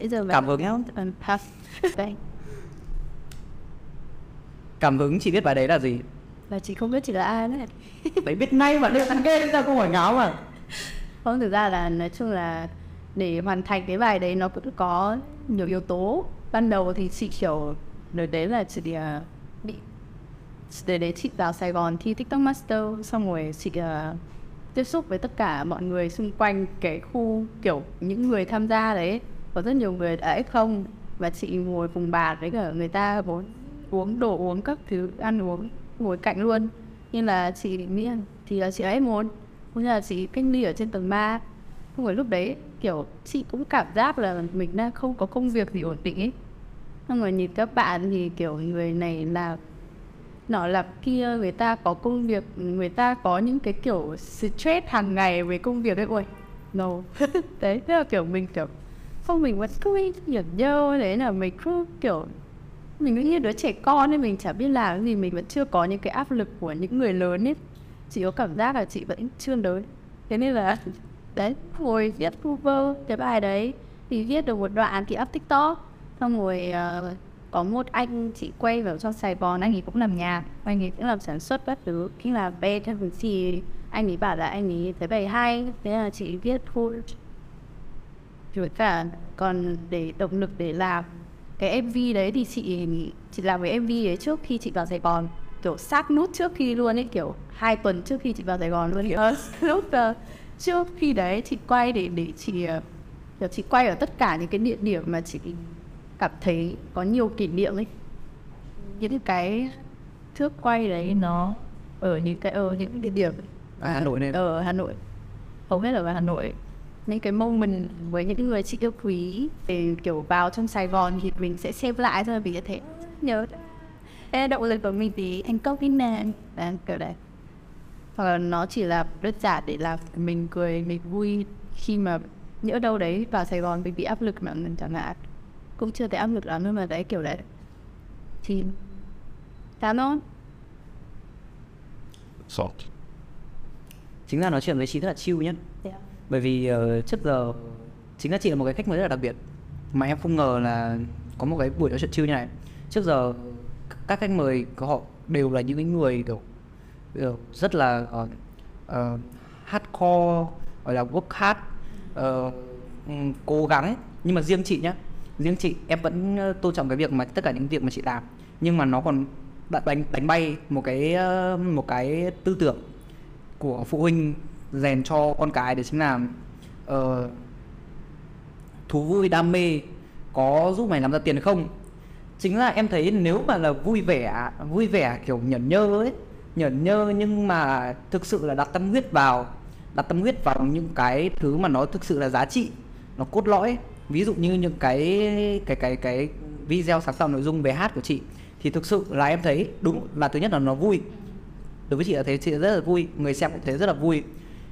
[0.00, 0.82] bây giờ Cảm hứng.
[1.26, 1.44] pass
[1.96, 2.14] đây
[4.80, 6.00] cảm hứng chị biết bài đấy là gì?
[6.50, 7.66] Là chị không biết chị là ai đấy
[8.24, 10.34] đấy biết ngay mà đây thằng ghê ra câu hỏi ngáo mà.
[11.24, 12.68] Không, thực ra là nói chung là
[13.16, 15.16] để hoàn thành cái bài đấy nó cũng có
[15.48, 16.24] nhiều yếu tố.
[16.52, 17.74] Ban đầu thì chị kiểu
[18.12, 19.22] đợt đấy là chị uh,
[19.64, 19.74] bị
[20.86, 24.16] đợt đấy chị vào Sài Gòn thi TikTok Master xong rồi chị uh,
[24.74, 28.66] tiếp xúc với tất cả mọi người xung quanh cái khu kiểu những người tham
[28.66, 29.20] gia đấy
[29.54, 30.84] có rất nhiều người đã F0
[31.18, 33.44] và chị ngồi cùng bàn với cả, người ta muốn
[33.90, 36.68] uống đồ, uống các thứ, ăn uống ngồi cạnh luôn.
[37.12, 38.10] Nhưng là chị nghĩ
[38.46, 39.28] thì là chị ấy muốn
[39.74, 41.40] cũng như là chị cách ly ở trên tầng 3
[41.96, 45.50] không phải lúc đấy, kiểu, chị cũng cảm giác là mình đang không có công
[45.50, 46.32] việc gì ổn định ấy.
[47.08, 49.56] Xong rồi nhìn các bạn thì kiểu người này là,
[50.48, 54.86] nọ là kia, người ta có công việc, người ta có những cái kiểu stress
[54.86, 56.06] hàng ngày về công việc ấy.
[56.08, 56.24] Ôi,
[56.72, 56.90] no.
[57.60, 58.66] Đấy, thế là kiểu mình kiểu
[59.30, 62.26] không mình vẫn cứ nhởn nhơ đấy là mình cứ kiểu
[63.00, 65.44] mình cứ như đứa trẻ con nên mình chả biết làm cái gì mình vẫn
[65.48, 67.54] chưa có những cái áp lực của những người lớn ấy.
[68.10, 69.82] Chị có cảm giác là chị vẫn chưa lớn.
[70.28, 70.76] Thế nên là
[71.34, 73.72] đấy ngồi viết cover cái bài đấy
[74.10, 75.92] thì viết được một đoạn thì up tiktok.
[76.20, 77.16] Xong rồi uh,
[77.50, 80.82] có một anh chị quay vào trong Sài Gòn anh ấy cũng làm nhạc anh
[80.82, 82.80] ấy cũng làm sản xuất các thứ khi là bê
[83.20, 87.02] thì anh ấy bảo là anh ấy thấy bài hay thế là chị viết thôi
[88.54, 91.04] rồi cả còn để động lực để làm
[91.58, 92.88] cái MV đấy thì chị
[93.32, 95.28] chị làm cái MV đấy trước khi chị vào Sài Gòn.
[95.62, 98.68] Kiểu sát nút trước khi luôn ấy kiểu hai tuần trước khi chị vào Sài
[98.68, 99.10] Gòn luôn.
[99.10, 100.14] Ờ, lúc ờ,
[100.58, 102.80] trước khi đấy chị quay để để chị ờ,
[103.40, 105.40] kiểu chị quay ở tất cả những cái địa điểm mà chị
[106.18, 107.86] cảm thấy có nhiều kỷ niệm ấy.
[109.00, 109.70] Những cái
[110.34, 111.14] thước quay đấy.
[111.14, 111.54] Nó
[112.00, 113.32] ở những cái ở những địa điểm.
[113.80, 114.94] À, Hà Nội này ở Hà Nội.
[115.68, 116.52] Hầu hết là ở Hà Nội
[117.06, 121.20] những cái moment với những người chị yêu quý để kiểu vào trong Sài Gòn
[121.22, 122.80] thì mình sẽ xem lại thôi vì thế
[123.22, 123.46] nhớ
[124.30, 126.24] Ê, động lực của mình thì thành công đi nè
[126.56, 127.14] Đấy, kiểu đấy.
[128.16, 132.18] Hoặc là nó chỉ là đơn giản để làm mình cười mình vui khi mà
[132.62, 135.16] nhỡ đâu đấy vào Sài Gòn mình bị áp lực mà mình chẳng hạn.
[135.76, 137.38] Cũng chưa thấy áp lực lắm nhưng mà đấy kiểu đấy.
[138.42, 138.64] Thì
[139.80, 140.20] cảm ơn
[142.48, 142.70] Salt.
[144.26, 145.90] chính là nói chuyện với chị rất là chill nhất Dạ
[146.30, 147.52] bởi vì uh, trước giờ
[148.18, 149.36] chính là chị là một cái khách mời rất là đặc biệt.
[149.92, 150.98] Mà em không ngờ là
[151.38, 152.48] có một cái buổi nói chuyện chill như này.
[152.90, 153.32] Trước giờ
[154.06, 156.40] các khách mời của họ đều là những cái người kiểu,
[157.14, 158.28] kiểu rất là uh,
[158.92, 159.20] uh,
[159.64, 160.50] hardcore
[160.84, 161.58] gọi là work hard
[162.20, 162.54] uh,
[163.46, 164.94] cố gắng nhưng mà riêng chị nhá
[165.38, 168.02] riêng chị em vẫn tôn trọng cái việc mà tất cả những việc mà chị
[168.02, 168.22] làm.
[168.60, 169.24] Nhưng mà nó còn
[169.84, 171.16] đánh đánh bay một cái
[171.58, 172.78] một cái tư tưởng
[173.58, 174.34] của phụ huynh
[174.72, 176.20] rèn cho con cái để chính là
[176.92, 177.30] uh,
[178.88, 179.80] thú vui đam mê
[180.32, 181.68] có giúp mày làm ra tiền không?
[182.38, 186.12] Chính là em thấy nếu mà là vui vẻ vui vẻ kiểu nhởn nhơ ấy
[186.56, 189.46] nhởn nhơ nhưng mà thực sự là đặt tâm huyết vào
[189.94, 192.70] đặt tâm huyết vào những cái thứ mà nó thực sự là giá trị
[193.16, 193.78] nó cốt lõi.
[194.08, 196.28] Ví dụ như những cái cái cái cái
[196.66, 198.20] video sáng tạo nội dung về hát của chị
[198.62, 201.00] thì thực sự là em thấy đúng là thứ nhất là nó vui.
[201.88, 203.92] Đối với chị là thấy chị rất là vui người xem cũng thấy rất là
[203.92, 204.22] vui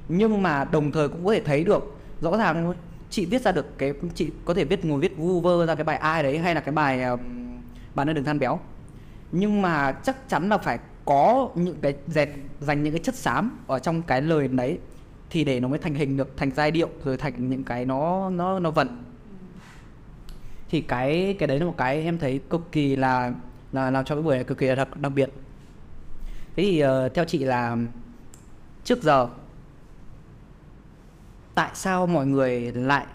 [0.09, 2.75] nhưng mà đồng thời cũng có thể thấy được rõ ràng thôi
[3.09, 5.83] chị viết ra được cái chị có thể viết ngồi viết vu vơ ra cái
[5.83, 7.19] bài ai đấy hay là cái bài uh,
[7.95, 8.59] bạn ơi đừng than béo.
[9.31, 13.59] Nhưng mà chắc chắn là phải có những cái dệt dành những cái chất xám
[13.67, 14.77] ở trong cái lời đấy
[15.29, 18.29] thì để nó mới thành hình được thành giai điệu rồi thành những cái nó
[18.29, 19.03] nó nó vận.
[20.69, 23.33] Thì cái cái đấy là một cái em thấy cực kỳ là
[23.71, 25.29] là làm cho cái buổi này cực kỳ là đặc, đặc biệt.
[26.55, 27.77] Thế thì uh, theo chị là
[28.83, 29.27] trước giờ
[31.55, 33.05] tại sao mọi người lại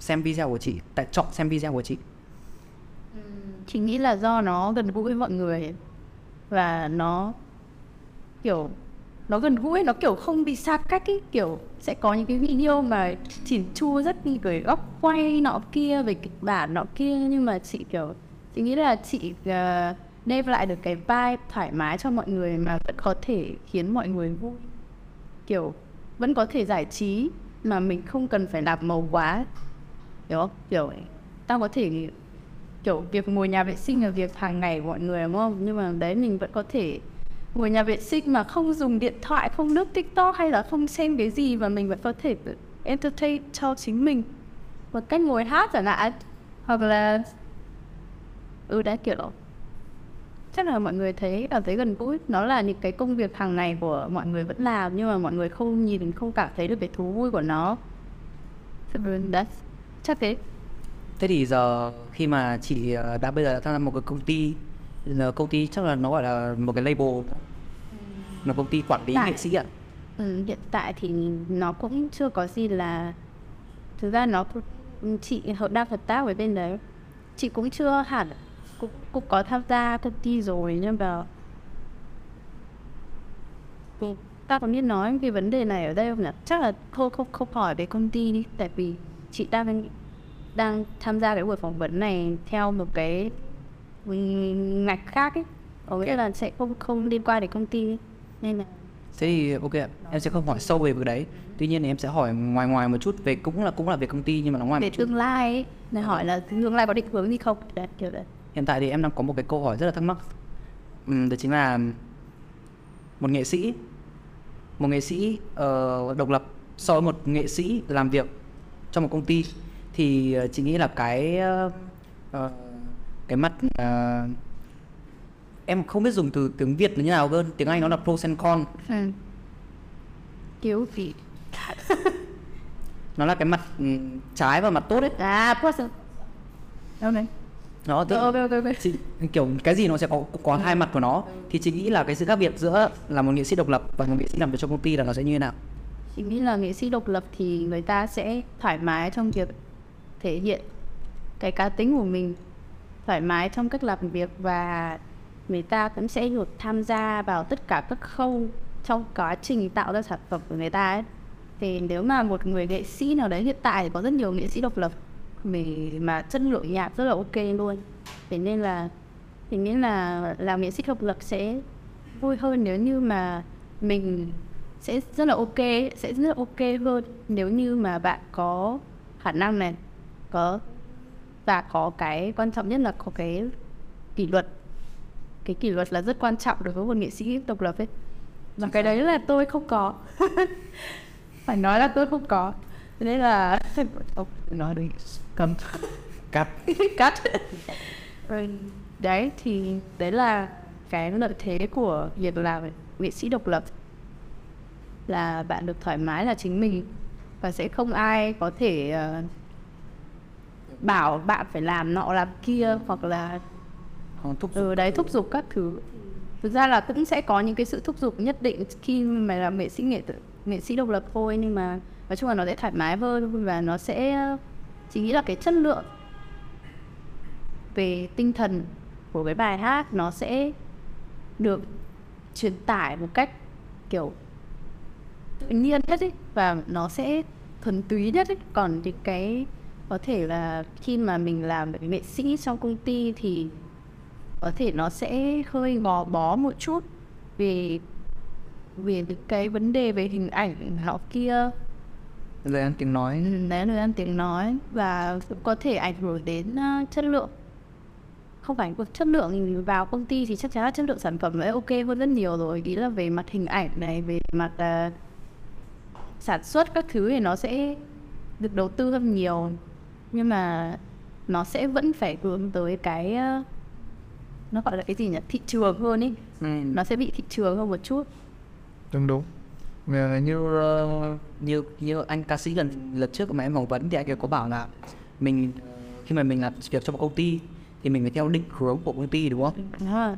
[0.00, 0.80] xem video của chị?
[0.94, 1.96] Tại chọn xem video của chị.
[3.66, 5.74] Chị nghĩ là do nó gần gũi với mọi người
[6.50, 7.32] và nó
[8.42, 8.70] kiểu
[9.28, 12.38] nó gần gũi nó kiểu không bị xa cách ấy kiểu sẽ có những cái
[12.38, 13.14] video mà
[13.44, 17.44] chỉn chu rất đi cái góc quay nọ kia về kịch bản nọ kia nhưng
[17.44, 18.14] mà chị kiểu
[18.54, 22.28] chị nghĩ là chị ờ, uh, đem lại được cái vibe thoải mái cho mọi
[22.28, 24.52] người mà vẫn có thể khiến mọi người vui.
[25.46, 25.74] Kiểu
[26.18, 27.30] vẫn có thể giải trí
[27.64, 29.44] mà mình không cần phải làm màu quá,
[30.28, 30.50] hiểu không?
[30.70, 30.92] Kiểu,
[31.46, 32.08] tao có thể,
[32.84, 35.58] kiểu, việc ngồi nhà vệ sinh là việc hàng ngày của mọi người, đúng không?
[35.60, 37.00] Nhưng mà đấy, mình vẫn có thể
[37.54, 40.86] ngồi nhà vệ sinh mà không dùng điện thoại, không lướt tiktok hay là không
[40.86, 42.36] xem cái gì và mình vẫn có thể
[42.84, 44.22] entertain cho chính mình.
[44.92, 46.12] Một cách ngồi hát chẳng hạn,
[46.64, 47.22] hoặc là
[48.68, 49.32] ừ đã kiểu
[50.64, 53.36] chắc là mọi người thấy cảm thấy gần gũi nó là những cái công việc
[53.36, 56.50] hàng ngày của mọi người vẫn làm nhưng mà mọi người không nhìn không cảm
[56.56, 57.76] thấy được cái thú vui của nó.
[58.94, 59.44] That's
[60.02, 60.36] chắc thế.
[61.18, 64.02] Thế thì giờ khi mà chị ờ, đã bây giờ đã tham gia một cái
[64.04, 64.54] công ty
[65.04, 67.24] là công ty chắc là nó gọi là một cái label.
[68.44, 69.64] Là công ty quản lý Tại- nghệ sĩ ạ.
[70.18, 71.08] Ừ, hiện tại thì
[71.48, 73.12] nó cũng chưa có gì là
[73.98, 74.44] thực ra nó
[75.20, 76.78] chị hợp đang hợp tác với bên đấy.
[77.36, 78.28] Chị cũng chưa hẳn
[78.80, 81.24] cũng, cũng có tham gia công ty rồi nhưng mà
[84.46, 86.30] ta có biết nói cái vấn đề này ở đây không nhỉ?
[86.44, 88.94] Chắc là không không không hỏi về công ty đi tại vì
[89.30, 89.84] chị đang
[90.54, 93.30] đang tham gia cái buổi phỏng vấn này theo một cái
[94.06, 95.44] ngạch khác ấy.
[95.86, 97.96] Có nghĩa là sẽ không không liên quan đến công ty
[98.42, 98.64] nên là
[99.18, 99.74] thế thì ok
[100.10, 101.26] em sẽ không hỏi sâu về việc đấy.
[101.58, 103.96] Tuy nhiên thì em sẽ hỏi ngoài ngoài một chút về cũng là cũng là
[103.96, 105.64] về công ty nhưng mà nó ngoài về tương lai ấy.
[105.90, 107.56] Để hỏi là tương lai có định hướng gì không?
[107.74, 109.92] Đấy kiểu đấy hiện tại thì em đang có một cái câu hỏi rất là
[109.92, 110.18] thắc mắc.
[111.06, 111.78] Ừm, đó chính là
[113.20, 113.74] một nghệ sĩ
[114.80, 116.44] một nghệ sĩ ờ, độc lập
[116.76, 118.26] so với một nghệ sĩ làm việc
[118.92, 119.44] trong một công ty
[119.92, 122.50] thì ờ, chị nghĩ là cái ờ,
[123.28, 124.22] cái mặt ờ,
[125.66, 127.96] em không biết dùng từ tiếng Việt là như nào cơ tiếng Anh nó là
[127.96, 129.10] pros and cons ừ.
[130.60, 131.14] kiểu gì?
[133.16, 133.60] Nó là cái mặt
[134.34, 135.88] trái và mặt tốt ấy à person
[137.00, 137.26] đâu này
[137.86, 138.64] nó tức ok ok ok.
[138.80, 138.94] chị,
[139.32, 141.24] kiểu cái gì nó sẽ có có hai mặt của nó.
[141.50, 143.82] Thì chị nghĩ là cái sự khác biệt giữa là một nghệ sĩ độc lập
[143.96, 145.52] và một nghệ sĩ làm việc trong công ty là nó sẽ như thế nào?
[146.16, 149.48] Chị nghĩ là nghệ sĩ độc lập thì người ta sẽ thoải mái trong việc
[150.20, 150.60] thể hiện
[151.38, 152.34] cái cá tính của mình
[153.06, 154.98] thoải mái trong cách làm việc và
[155.48, 158.46] người ta cũng sẽ được tham gia vào tất cả các khâu
[158.84, 161.02] trong quá trình tạo ra sản phẩm của người ta ấy.
[161.60, 164.32] Thì nếu mà một người nghệ sĩ nào đấy hiện tại thì có rất nhiều
[164.32, 164.92] nghệ sĩ độc lập
[165.44, 167.76] mình mà chất lượng nhạc rất là ok luôn.
[168.30, 168.88] Thế nên là
[169.50, 171.60] thì nghĩ là làm nghệ sĩ độc lập sẽ
[172.20, 173.42] vui hơn nếu như mà
[173.80, 174.32] mình
[174.80, 175.58] sẽ rất là ok
[175.96, 178.78] sẽ rất là ok hơn nếu như mà bạn có
[179.18, 179.74] khả năng này
[180.30, 180.58] có
[181.46, 183.44] và có cái quan trọng nhất là có cái
[184.16, 184.46] kỷ luật.
[185.44, 187.86] Cái kỷ luật là rất quan trọng đối với một nghệ sĩ độc lập ấy.
[188.56, 189.94] Và cái đấy là tôi không có.
[191.44, 192.52] Phải nói là tôi không có.
[193.00, 193.59] Nên là
[194.14, 194.88] không nói đi
[195.36, 195.54] cầm.
[196.30, 196.48] Cắt.
[196.96, 197.14] Cắt.
[198.28, 198.48] Rồi,
[198.98, 200.48] đấy thì đấy là
[200.90, 202.62] cái lợi thế của việc làm
[202.98, 203.64] nghệ sĩ độc lập.
[205.06, 206.84] Là bạn được thoải mái là chính mình.
[207.40, 209.22] Và sẽ không ai có thể ờ,
[210.80, 213.40] bảo bạn phải làm nọ làm kia hoặc là
[214.22, 214.64] Không, thúc giục.
[214.64, 215.80] ừ đấy thúc giục các thứ.
[216.42, 219.34] Thực ra là cũng sẽ có những cái sự thúc giục nhất định khi mà
[219.36, 220.02] làm nghệ sĩ nghệ
[220.46, 221.80] nghệ sĩ độc lập thôi nhưng mà
[222.10, 224.36] nói chung là nó sẽ thoải mái hơn và nó sẽ ờ,
[224.90, 225.84] chỉ nghĩ là cái chất lượng
[227.74, 228.64] về tinh thần
[229.12, 230.52] của cái bài hát nó sẽ
[231.38, 231.60] được
[232.34, 233.30] truyền tải một cách,
[233.90, 234.12] kiểu,
[235.38, 237.22] tự nhiên nhất ấy và nó sẽ
[237.60, 239.46] thuần túy nhất ấy còn thì cái,
[239.88, 243.46] có thể là khi mà mình làm cái nghệ sĩ trong công ty thì
[244.40, 246.84] có thể nó sẽ hơi gò bó một chút
[247.36, 247.80] vì
[248.76, 251.50] về những cái vấn đề về hình ảnh họ kia
[252.44, 253.24] lời ăn tiếng nói.
[253.48, 257.28] Đấy lời ăn tiếng nói và cũng có thể ảnh hưởng đến uh, chất lượng.
[258.40, 261.18] Không phải cuộc chất lượng vào công ty thì chắc chắn là chất lượng sản
[261.18, 262.62] phẩm sẽ ok hơn rất nhiều rồi.
[262.64, 264.92] Ý là về mặt hình ảnh này về mặt uh,
[266.20, 267.76] sản xuất các thứ thì nó sẽ
[268.40, 269.50] được đầu tư hơn nhiều.
[270.12, 270.74] Nhưng mà
[271.28, 273.46] nó sẽ vẫn phải hướng tới cái uh,
[274.52, 275.18] nó gọi là cái gì nhỉ?
[275.28, 276.14] Thị trường hơn ý.
[276.40, 276.46] Ừ.
[276.46, 278.06] nó sẽ bị thị trường hơn một chút.
[278.92, 279.22] Đúng đúng
[280.22, 280.38] như
[281.14, 284.10] uh, như như anh ca sĩ lần lần trước mà em phỏng vấn thì anh
[284.10, 284.66] ấy có bảo là
[285.20, 285.52] mình
[286.06, 287.40] khi mà mình làm việc cho một công ty
[287.82, 289.54] thì mình phải theo định hướng của công ty đúng không?
[289.86, 290.16] À,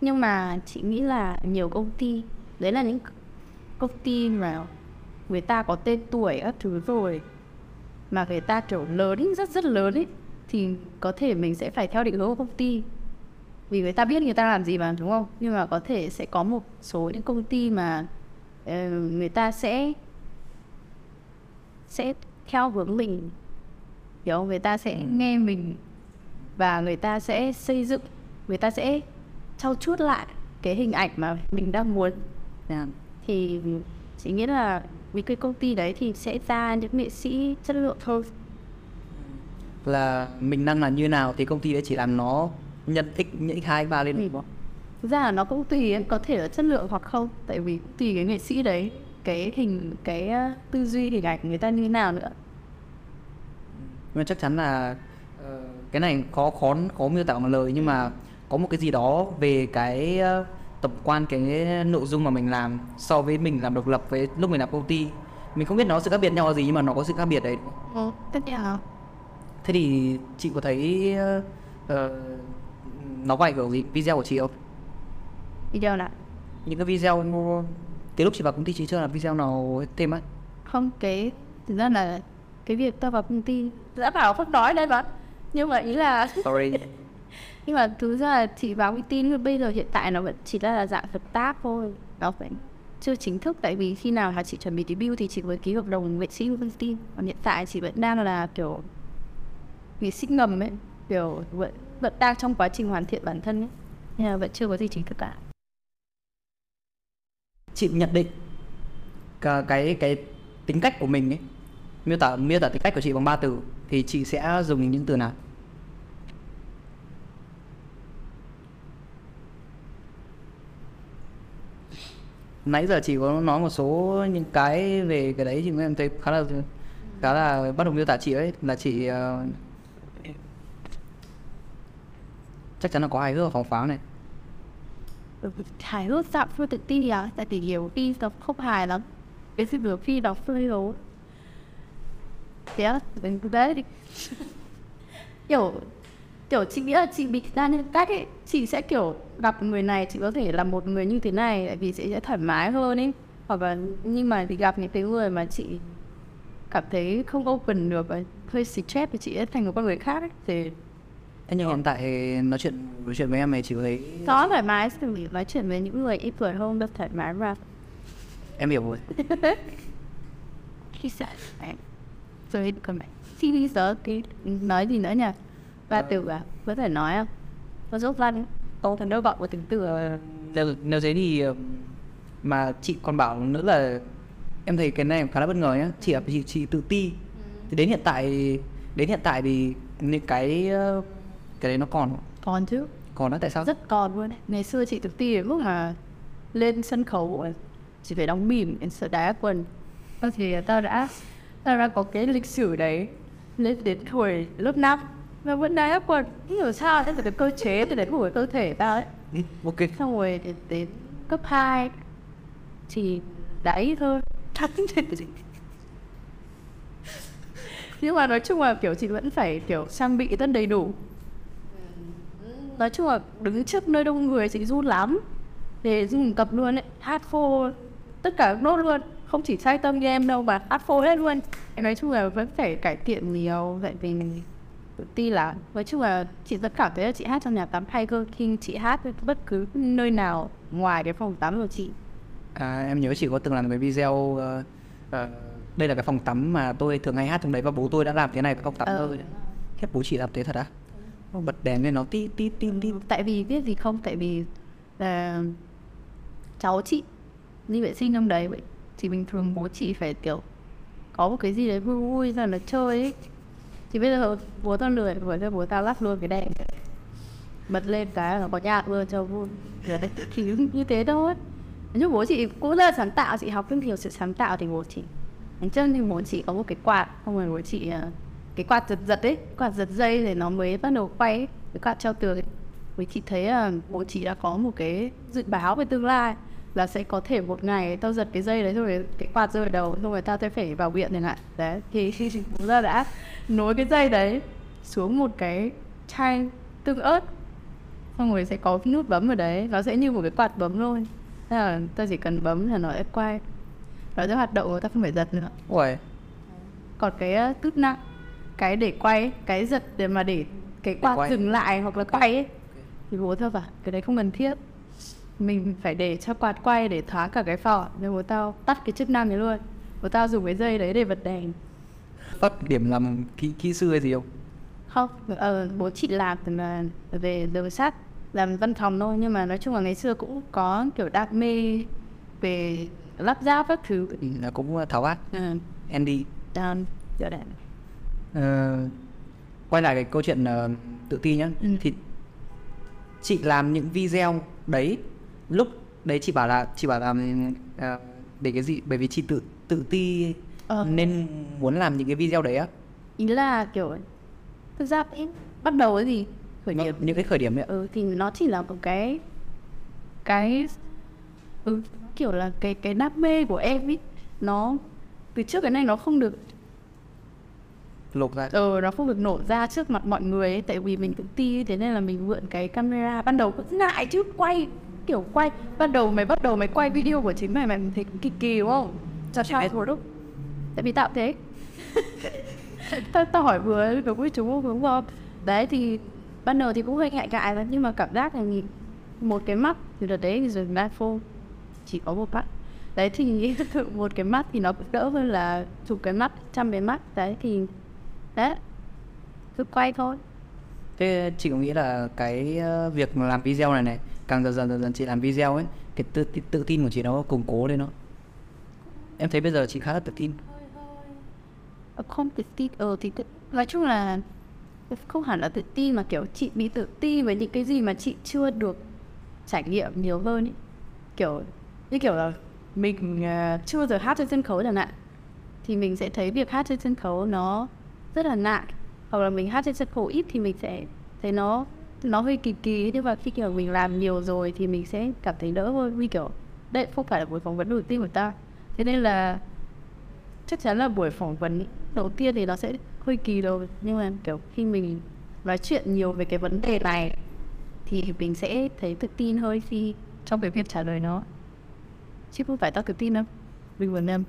[0.00, 2.22] nhưng mà chị nghĩ là nhiều công ty
[2.58, 2.98] đấy là những
[3.78, 4.64] công ty mà
[5.28, 7.20] người ta có tên tuổi các thứ rồi
[8.10, 10.06] mà người ta kiểu lớn ý, rất rất lớn ấy
[10.48, 10.68] thì
[11.00, 12.82] có thể mình sẽ phải theo định hướng của công ty.
[13.70, 15.26] Vì người ta biết người ta làm gì mà đúng không?
[15.40, 18.06] Nhưng mà có thể sẽ có một số những công ty mà
[18.66, 19.92] người ta sẽ
[21.88, 22.12] sẽ
[22.46, 23.30] theo hướng mình.
[24.24, 25.74] Hiểu người ta sẽ nghe mình
[26.56, 28.00] và người ta sẽ xây dựng
[28.48, 29.00] người ta sẽ
[29.58, 30.26] trau chuốt lại
[30.62, 32.12] cái hình ảnh mà mình đang muốn.
[32.68, 32.88] Yeah.
[33.26, 33.60] thì
[34.18, 37.76] chị nghĩ là với cái công ty đấy thì sẽ ra những nghệ sĩ chất
[37.76, 38.22] lượng hơn
[39.84, 42.48] Là mình đang là như nào thì công ty đấy chỉ làm nó
[42.86, 44.44] nhân x những x hai ba lên không?
[45.04, 47.28] Thực ra là nó cũng tùy có thể là chất lượng hoặc không.
[47.46, 48.90] Tại vì tùy cái nghệ sĩ đấy
[49.24, 52.30] cái hình cái uh, tư duy hình ảnh người ta như thế nào nữa.
[53.80, 54.96] Nhưng mà chắc chắn là
[55.44, 55.60] ờ,
[55.92, 58.10] cái này khó khó khó miêu tả bằng lời nhưng mà
[58.48, 60.20] có một cái gì đó về cái
[60.80, 64.28] tập quan cái nội dung mà mình làm so với mình làm độc lập với
[64.38, 65.06] lúc mình làm công ty
[65.54, 67.14] mình không biết nó sự khác biệt nhau là gì nhưng mà nó có sự
[67.16, 67.56] khác biệt đấy.
[67.94, 68.78] Ừ, tất nhiên là.
[69.64, 71.14] Thế thì chị có thấy
[71.88, 72.20] ờ,
[73.24, 73.84] nó có ảnh hưởng gì?
[73.92, 74.50] Video của chị không
[75.74, 76.10] video là
[76.66, 77.24] những cái video
[78.16, 80.20] từ lúc chị vào công ty chị chưa là video nào thêm á?
[80.64, 81.30] Không cái
[81.66, 82.20] thực ra là
[82.66, 85.04] cái việc ta vào công ty đã bảo không nói đấy bạn.
[85.52, 86.72] Nhưng mà ý là sorry.
[87.66, 90.10] Nhưng mà thực ra là chị vào công ty nhưng mà bây giờ hiện tại
[90.10, 91.92] nó vẫn chỉ là dạng hợp tác thôi.
[92.20, 92.50] Nó phải
[93.00, 95.56] chưa chính thức tại vì khi nào là chị chuẩn bị debut thì chị mới
[95.56, 98.80] ký hợp đồng nghệ sĩ công ty còn hiện tại chị vẫn đang là kiểu
[100.00, 100.70] nghệ sĩ ngầm ấy
[101.08, 103.68] kiểu vẫn vẫn đang trong quá trình hoàn thiện bản thân ấy.
[104.18, 105.34] Nên là vẫn chưa có gì chính thức cả
[107.74, 108.26] chị nhận định.
[109.40, 110.16] Cái cái, cái
[110.66, 111.38] tính cách của mình ấy
[112.04, 113.58] miêu tả miêu tả tính cách của chị bằng ba từ
[113.88, 115.32] thì chị sẽ dùng những từ nào?
[122.64, 126.10] Nãy giờ chị có nói một số những cái về cái đấy thì em thấy
[126.22, 126.44] khá là
[127.20, 129.14] khá là bắt đầu miêu tả chị ấy là chị uh,
[132.80, 133.98] chắc chắn là có hài hước và phóng pháo này
[135.78, 139.00] thái rút dạo phương tự tin à tại vì nhiều khi nó không hài lắm.
[139.56, 140.94] Cái sự nhiều khi nó hơi lố
[142.76, 143.84] thế mình cứ đấy thì
[145.48, 145.72] kiểu
[146.50, 149.82] kiểu chị nghĩ là chị bị ra nên cách ấy chị sẽ kiểu gặp người
[149.82, 152.38] này chị có thể là một người như thế này tại vì sẽ, sẽ thoải
[152.38, 153.12] mái hơn ấy.
[153.46, 155.66] Hoặc là nhưng mà thì gặp những cái người mà chị
[156.70, 159.98] cảm thấy không open được và hơi stress thì chị sẽ thành một con người
[159.98, 160.30] khác ấy.
[160.46, 160.70] Thì
[161.48, 162.02] thế nhưng hiện tại
[162.42, 165.68] nói chuyện nói chuyện với em chị có thấy có thoải mái thì nói chuyện
[165.68, 167.54] với những người ít tuổi hơn được thoải mái mà
[168.58, 168.98] em hiểu rồi.
[170.92, 171.26] Khi sợ
[172.52, 175.24] rồi còn mày khi đi sợ thì nói gì nữa nhỉ?
[175.88, 177.26] Ba từ à có thể nói không?
[177.90, 178.44] Có giúp văn
[178.82, 180.18] câu thần đâu gọi một từ từ à?
[180.54, 181.54] nếu, nếu thế thì ờ,
[182.42, 184.00] mà chị còn bảo nữa là
[184.64, 185.90] em thấy cái này em khá là bất ngờ nhá.
[186.00, 187.12] Chị chị, chị tự ti.
[187.70, 188.58] Thì đến hiện tại
[188.96, 191.02] đến hiện tại thì những cái ờ,
[191.64, 192.18] cái đấy nó còn không?
[192.44, 192.86] còn chứ.
[193.14, 193.64] Còn đó tại sao?
[193.64, 195.94] Rất còn luôn đấy ngày xưa chị tự ti đến mức mà
[196.52, 197.46] lên sân khấu
[198.02, 199.64] chỉ phải đóng mỉm em sợ đá quần.
[200.36, 201.08] Thì tao đã
[201.64, 203.08] tao đã có cái lịch sử đấy.
[203.58, 205.00] Lên đến tuổi lớp 5
[205.44, 206.24] và vẫn đá quần.
[206.48, 209.04] Không hiểu sao thế là cái cơ chế từ đến của cơ thể tao ấy.
[209.32, 209.90] Ừ, ok.
[209.98, 210.88] Xong rồi đến, đến
[211.28, 211.90] cấp 2
[212.88, 213.20] thì
[213.62, 214.20] đã ít hơn
[214.54, 214.70] thật
[218.00, 220.92] nhưng mà nói chung là kiểu chị vẫn phải kiểu trang bị rất đầy đủ
[222.78, 225.20] nói chung là đứng trước nơi đông người chị run lắm.
[225.82, 227.68] Để run cập luôn ấy hát phô
[228.22, 229.00] tất cả các nốt luôn.
[229.26, 231.40] Không chỉ sai tâm như em đâu mà hát phô hết luôn.
[231.76, 234.42] Nói chung là vẫn phải cải thiện nhiều tại vì mình
[234.96, 237.66] tự ti là nói chung là chị vẫn cảm thấy là chị hát trong nhà
[237.66, 241.66] tắm hay hơn khi chị hát bất cứ nơi nào ngoài cái phòng tắm của
[241.66, 241.90] chị.
[242.54, 244.62] À, em nhớ chị có từng làm cái video ờ,
[245.10, 245.28] ờ,
[245.76, 248.04] đây là cái phòng tắm mà tôi thường hay hát trong đấy và bố tôi
[248.04, 249.06] đã làm thế này với phòng tắm Ờ.
[249.08, 249.18] thôi
[249.78, 250.64] khiếp bố chị làm thế thật á?
[250.64, 250.68] Nó
[251.40, 252.92] bật đèn lên nó tí tí tí tí.
[253.08, 253.98] Tại vì biết gì không?
[253.98, 254.44] Tại vì
[254.98, 255.42] là
[256.58, 257.02] cháu chị
[257.68, 258.60] đi vệ sinh trong đấy, vậy
[258.98, 260.42] thì bình thường bố chị phải, kiểu,
[261.12, 263.14] có một cái gì đấy vui vui ra là chơi ấy.
[263.92, 266.48] Thì bây giờ bố tao lười vừa cho bố tao lắp luôn cái đèn.
[267.68, 269.48] Bật lên cái là có nhạc luôn cho vui.
[270.34, 271.34] Thì như thế thôi.
[271.94, 274.56] Nhưng bố chị cũng rất là sáng tạo, chị học rất nhiều sự sáng tạo
[274.56, 275.02] thì bố chị
[275.60, 278.10] Nói chân thì bố chị có một cái quạt không phải bố chị ờ,
[278.56, 281.48] cái quạt giật giật ấy quạt giật dây thì nó mới bắt đầu quay ấy.
[281.72, 282.42] cái quạt treo tường ấy.
[282.96, 286.34] Với chị thấy là bố chị đã có một cái dự báo về tương lai
[286.74, 289.64] là sẽ có thể một ngày tao giật cái dây đấy rồi cái quạt rơi
[289.64, 291.38] vào đầu xong rồi tao sẽ phải vào viện chẳng hạn.
[291.56, 292.12] Đấy thì
[292.58, 293.04] bố ra đã
[293.48, 294.40] nối cái dây đấy
[294.82, 295.70] xuống một cái
[296.06, 296.48] chai
[296.84, 297.24] tương ớt
[298.18, 299.68] xong rồi sẽ có cái nút bấm ở đấy.
[299.70, 301.06] Nó sẽ như một cái quạt bấm thôi.
[301.48, 303.40] Thế là ta chỉ cần bấm là nó sẽ quay.
[304.16, 305.48] Nó sẽ hoạt động ta không phải giật nữa.
[305.68, 305.96] Ui
[306.98, 307.96] còn cái tút nặng
[308.56, 310.44] cái để quay cái giật để mà để
[310.82, 311.30] cái quạt quay.
[311.30, 312.46] dừng lại hoặc là quay ấy.
[313.10, 314.54] Thì bố tao bảo cái đấy không cần thiết.
[315.38, 317.88] Mình phải để cho quạt quay để thoáng cả cái phỏ.
[318.00, 319.58] Nên bố tao tắt cái chức năng đấy luôn.
[320.02, 321.52] Bố tao dùng cái dây đấy để bật đèn.
[322.38, 324.24] Phát điểm làm kỹ kỹ sư hay gì không?
[324.88, 327.94] Không ờ, bố chị làm từ là về đường sắt
[328.32, 329.16] làm văn phòng thôi.
[329.18, 331.84] Nhưng mà nói chung là ngày xưa cũng có kiểu đam mê
[332.40, 332.86] về
[333.18, 334.06] lắp ráp các thứ.
[334.20, 335.58] Ừ, là cũng tháo vát ừ.
[335.92, 336.24] Andy.
[336.54, 336.84] Đàn
[337.18, 337.40] giờ đèn
[338.34, 338.78] Ờ,
[339.70, 340.70] quay lại cái câu chuyện ờ,
[341.08, 341.68] tự ti nhá Ừ.
[341.80, 341.92] thì
[343.22, 344.98] chị làm những video đấy
[345.48, 345.68] lúc
[346.04, 347.14] đấy chị bảo là chị bảo là
[347.78, 347.98] ờ,
[348.40, 350.34] để cái gì bởi vì chị tự tự ti
[350.66, 350.86] Ờ.
[350.90, 351.26] nên
[351.60, 352.66] muốn làm những cái video đấy á
[353.16, 353.96] ý là kiểu
[354.78, 355.28] thực ra ấy,
[355.62, 356.26] bắt đầu cái gì
[356.64, 357.66] khởi Nó- nghiệp những cái khởi điểm ấy ạ.
[357.68, 359.18] ừ thì nó chỉ là một cái
[360.24, 360.66] cái
[361.64, 361.80] ừ,
[362.16, 363.98] kiểu là cái cái đam mê của em ấy
[364.40, 364.76] nó
[365.34, 366.34] từ trước cái này nó không được
[368.16, 368.48] lột ra.
[368.52, 371.24] Ờ nó không được nổ ra trước mặt mọi người ấy tại vì mình tự
[371.36, 373.22] ti thế nên là mình mượn cái camera.
[373.22, 374.68] Ban đầu cũng ngại chứ quay
[375.06, 375.50] kiểu quay.
[375.78, 378.58] Ban đầu mày bắt đầu mày quay video của chính mày mày thấy kỳ kỳ
[378.58, 378.92] đúng không?
[379.32, 379.98] Chào chào thôi đâu.
[380.76, 381.34] tại vì tạo thế.
[383.12, 385.04] Tao tao hỏi vừa đúng với chú đúng không?
[385.44, 385.98] Đấy thì
[386.44, 388.64] ban đầu thì cũng hơi ngại ngại lắm nhưng mà cảm giác là nhìn
[389.20, 391.18] một cái mắt thì đợt đấy thì dùng iPhone
[391.86, 392.44] chỉ có một mắt.
[392.96, 393.54] Đấy thì
[393.94, 397.00] một cái mắt thì nó cũng đỡ hơn là chụp cái mắt trăm cái mắt.
[397.14, 397.60] Đấy thì
[398.36, 398.54] đấy.
[399.56, 400.16] Cứ quay thôi.
[400.98, 404.68] Thế chị có nghĩ là cái ờ, việc làm video này này càng dần dần
[404.68, 405.64] dần dần chị làm video ấy
[405.96, 407.88] cái tự, tự, tự tin của chị nó củng cố lên nó
[409.18, 410.32] em thấy bây giờ chị khá là tự tin.
[411.96, 414.20] Ờ, không tự tin ờ thì tự, nói chung là
[415.08, 417.80] không hẳn là tự tin mà kiểu chị bị tự ti với những cái gì
[417.80, 418.76] mà chị chưa được
[419.46, 420.50] trải nghiệm nhiều hơn ý.
[421.16, 421.42] kiểu
[421.90, 422.32] như kiểu là
[422.74, 424.88] mình à, chưa bao giờ hát trên sân khấu chẳng hạn
[425.64, 427.68] thì mình sẽ thấy việc hát trên sân khấu nó
[428.14, 428.64] rất là nặng
[429.10, 430.84] hoặc là mình hát trên sân khấu ít thì mình sẽ
[431.22, 431.66] thấy nó
[432.04, 435.10] nó hơi kỳ kỳ, nhưng mà khi, kiểu, mình làm nhiều rồi thì mình sẽ
[435.22, 435.96] cảm thấy đỡ hơn.
[435.96, 436.30] Vì, kiểu,
[436.70, 438.32] đây không phải là buổi phỏng vấn đầu tiên của ta.
[438.76, 439.38] Thế nên là
[440.46, 443.68] chắc chắn là buổi phỏng vấn đầu tiên thì nó sẽ hơi kỳ rồi.
[443.82, 445.00] nhưng mà, kiểu, khi mình
[445.44, 447.16] nói chuyện nhiều về cái vấn đề này
[447.86, 451.22] thì mình sẽ thấy tự tin hơn khi trong cái việc trả lời nó.
[452.32, 453.24] Chứ không phải tao tự tin đâu.
[453.78, 454.24] Mình muốn em.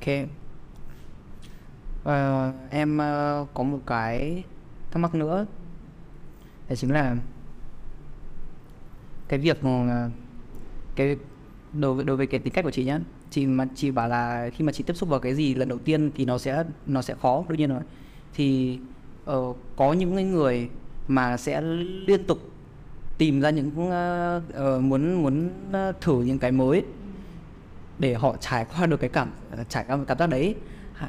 [0.00, 0.28] Ok.
[2.08, 4.44] Ờ, em ờ, có một cái
[4.90, 5.46] thắc mắc nữa.
[6.68, 7.16] Đó chính là
[9.28, 10.10] cái việc mà
[10.96, 11.16] cái
[11.72, 14.50] đối với đối với cái tính cách của chị nhá chị mà chị bảo là
[14.54, 17.02] khi mà chị tiếp xúc vào cái gì lần đầu tiên thì nó sẽ nó
[17.02, 17.82] sẽ khó đương nhiên rồi.
[18.34, 18.78] Thì
[19.24, 20.68] ờ, có những cái người
[21.08, 21.60] mà sẽ
[22.06, 22.38] liên tục
[23.18, 26.84] tìm ra những ờ, ờ, muốn muốn ờ, thử những cái mới
[27.98, 30.54] để họ trải qua được cái cảm ờ, trải qua cảm giác đấy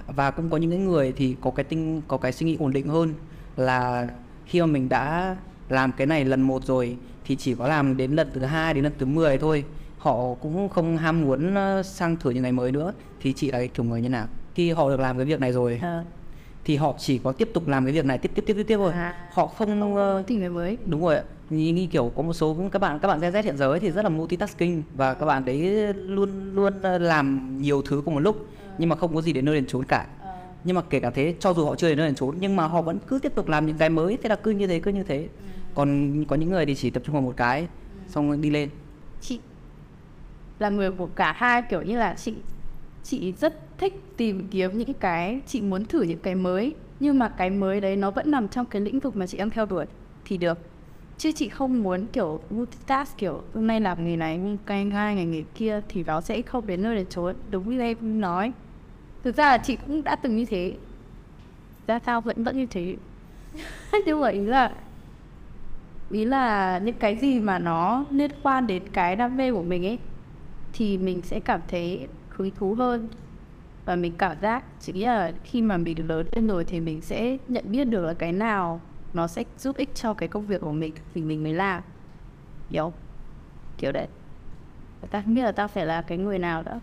[0.08, 2.74] và cũng có những cái người thì có cái tinh có cái suy nghĩ ổn
[2.74, 3.14] định hơn
[3.58, 4.08] là
[4.46, 5.36] khi mà mình đã
[5.70, 8.84] làm cái này lần một rồi thì chỉ có làm đến lần thứ hai đến
[8.84, 9.64] lần thứ 10 thôi.
[9.98, 12.94] Họ cũng không ham muốn ờ, sang thử những cái mới nữa.
[13.22, 14.28] Thì chị là cái kiểu người như nào?
[14.56, 16.04] Khi họ được làm cái việc này rồi ờ.
[16.64, 18.78] thì họ chỉ có tiếp tục làm cái việc này tiếp tiếp tiếp tiếp tiếp
[18.78, 18.92] thôi.
[18.92, 19.14] À.
[19.34, 20.78] họ không ờ, tìm người mới.
[20.86, 23.58] đúng rồi như, như kiểu có một số các bạn các bạn Gen Z hiện
[23.58, 28.02] giờ ấy thì rất là multitasking và các bạn đấy luôn luôn làm nhiều thứ
[28.06, 28.48] cùng một lúc
[28.80, 30.08] nhưng mà không có gì đến nơi đến chốn cả.
[30.64, 32.68] Nhưng mà kể cả thế cho dù họ chưa đến nơi đến chốn nhưng mà
[32.68, 34.18] họ vẫn cứ tiếp tục làm những cái mới.
[34.24, 35.28] Thế là cứ như thế cứ như thế.
[35.76, 37.68] Còn có những người thì chỉ tập trung vào một cái
[38.08, 38.70] xong rồi đi lên.
[39.22, 39.40] Chị
[40.60, 42.34] là người của cả hai kiểu như là chị
[43.04, 46.76] chị rất thích tìm kiếm những cái chị muốn thử những cái mới.
[47.00, 49.50] Nhưng mà cái mới đấy nó vẫn nằm trong cái lĩnh vực mà chị đang
[49.50, 49.86] theo đuổi.
[50.26, 50.58] Thì được.
[51.18, 55.26] Chứ chị không muốn kiểu multitask kiểu hôm nay làm nghề này cái hai ngày
[55.26, 58.52] nghề kia thì nó sẽ không đến nơi đến chốn đúng như em nói
[59.24, 60.74] thực ra là chị cũng đã từng như thế.
[61.88, 62.96] Ra sao vẫn vẫn như thế.
[64.06, 64.72] Nhưng mà ý là
[66.12, 69.86] ý là những cái gì mà nó liên quan đến cái đam mê của mình
[69.86, 70.00] ấy,
[70.74, 73.08] thì mình sẽ cảm thấy hứng thú hơn.
[73.86, 77.38] Và mình cảm giác chỉ là khi mà mình lớn lên rồi thì mình sẽ
[77.48, 78.82] nhận biết được là cái nào
[79.14, 81.84] nó sẽ giúp ích cho cái công việc của mình, thì mình mới làm.
[82.70, 82.94] Hiểu
[83.78, 84.08] kiểu đấy.
[85.12, 86.80] Ta không biết là ta phải là cái người nào đó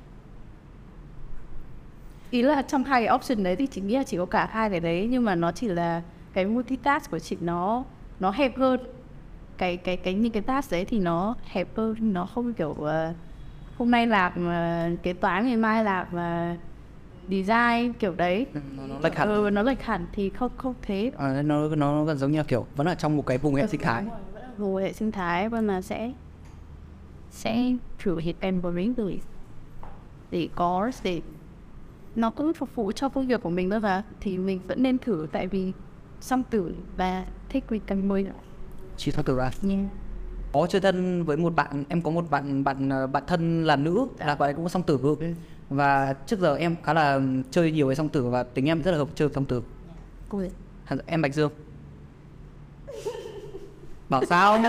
[2.31, 4.71] ý là trong hai cái option đấy thì chị nghĩ là chỉ có cả hai
[4.71, 6.03] cái đấy nhưng mà nó chỉ là
[6.33, 7.85] cái multitask của chị nó
[8.21, 8.81] nó hẹp hơn.
[9.59, 12.89] Cái cái cái những cái task đấy thì nó hẹp hơn nó không kiểu uh,
[13.79, 16.59] hôm nay làm uh, kế toán ngày mai làm uh,
[17.31, 18.47] design kiểu đấy.
[18.77, 19.29] Nó, nó lệch hẳn.
[19.29, 21.13] Ừ, nó lệch hẳn thì không không thế.
[21.17, 23.67] Ờ, nó nó gần giống như là kiểu vẫn ở trong một cái vùng hệ
[23.67, 24.05] sinh thái.
[24.59, 26.13] vùng hệ sinh thái và mà sẽ
[27.31, 29.19] sẽ thử hiện algorithm
[30.31, 31.21] để có để
[32.17, 34.99] nó cũng phục vụ cho công việc của mình nữa và thì mình vẫn nên
[34.99, 35.73] thử tại vì
[36.21, 38.27] song tử và thích quy cần mới
[38.97, 39.89] chỉ thoát từ ra nha
[40.53, 43.77] có chơi thân với một bạn em có một bạn bạn ờ, bạn thân là
[43.77, 45.27] nữ là bạn cũng song tử cơ.
[45.71, 48.91] Và trước giờ em khá là chơi nhiều với song tử và tính em rất
[48.91, 49.63] là hợp chơi song tử.
[50.29, 50.47] Cool.
[50.85, 51.53] Hẳn- em bạch dương.
[54.09, 54.59] Bảo sao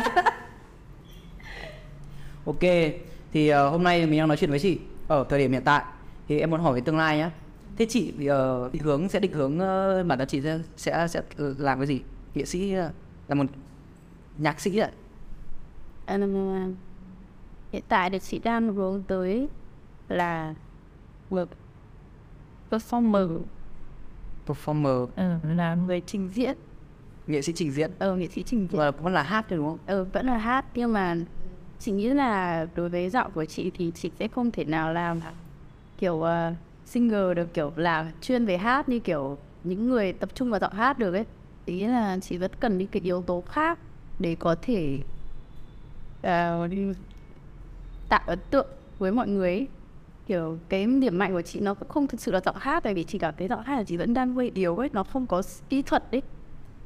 [2.46, 2.62] ok
[3.34, 5.84] thì ờ, hôm nay mình đang nói chuyện với chị ở thời điểm hiện tại
[6.28, 7.30] thì em muốn hỏi về tương lai nhé
[7.78, 11.22] thế chị uh, định hướng sẽ định hướng ờ, bản thân chị sẽ sẽ sẽ
[11.38, 12.02] làm cái gì?
[12.36, 12.92] Nghệ sĩ ờ,
[13.28, 13.46] là một
[14.38, 14.92] nhạc sĩ ạ.
[16.08, 16.76] Um,
[17.72, 19.48] hiện tại thì chị đang hướng tới
[20.08, 20.54] là
[21.30, 21.50] một
[22.72, 23.40] performer.
[24.48, 25.08] Performer.
[25.16, 26.58] Ừ, là người trình diễn.
[27.28, 27.92] Nghệ sĩ trình diễn.
[28.00, 28.80] Ờ nghệ sĩ trình diễn.
[28.80, 29.78] và vẫn là hát đúng không?
[29.86, 31.16] Ờ vẫn là hát nhưng mà
[31.80, 35.20] chị nghĩ là đối với giọng của chị thì chị sẽ không thể nào làm
[35.98, 36.28] kiểu uh,
[36.86, 40.74] singer được kiểu là chuyên về hát như kiểu những người tập trung vào giọng
[40.74, 41.26] hát được ấy
[41.66, 43.80] ý là chị vẫn cần những cái yếu tố khác
[44.20, 45.00] để có thể
[46.20, 46.96] uh,
[48.10, 48.68] tạo ấn tượng
[49.00, 49.68] với mọi người ấy.
[50.28, 52.94] kiểu cái điểm mạnh của chị nó cũng không thực sự là giọng hát tại
[52.94, 55.28] vì chị cảm thấy giọng hát là chị vẫn đang hơi yếu ấy nó không
[55.28, 56.22] có kỹ thuật ấy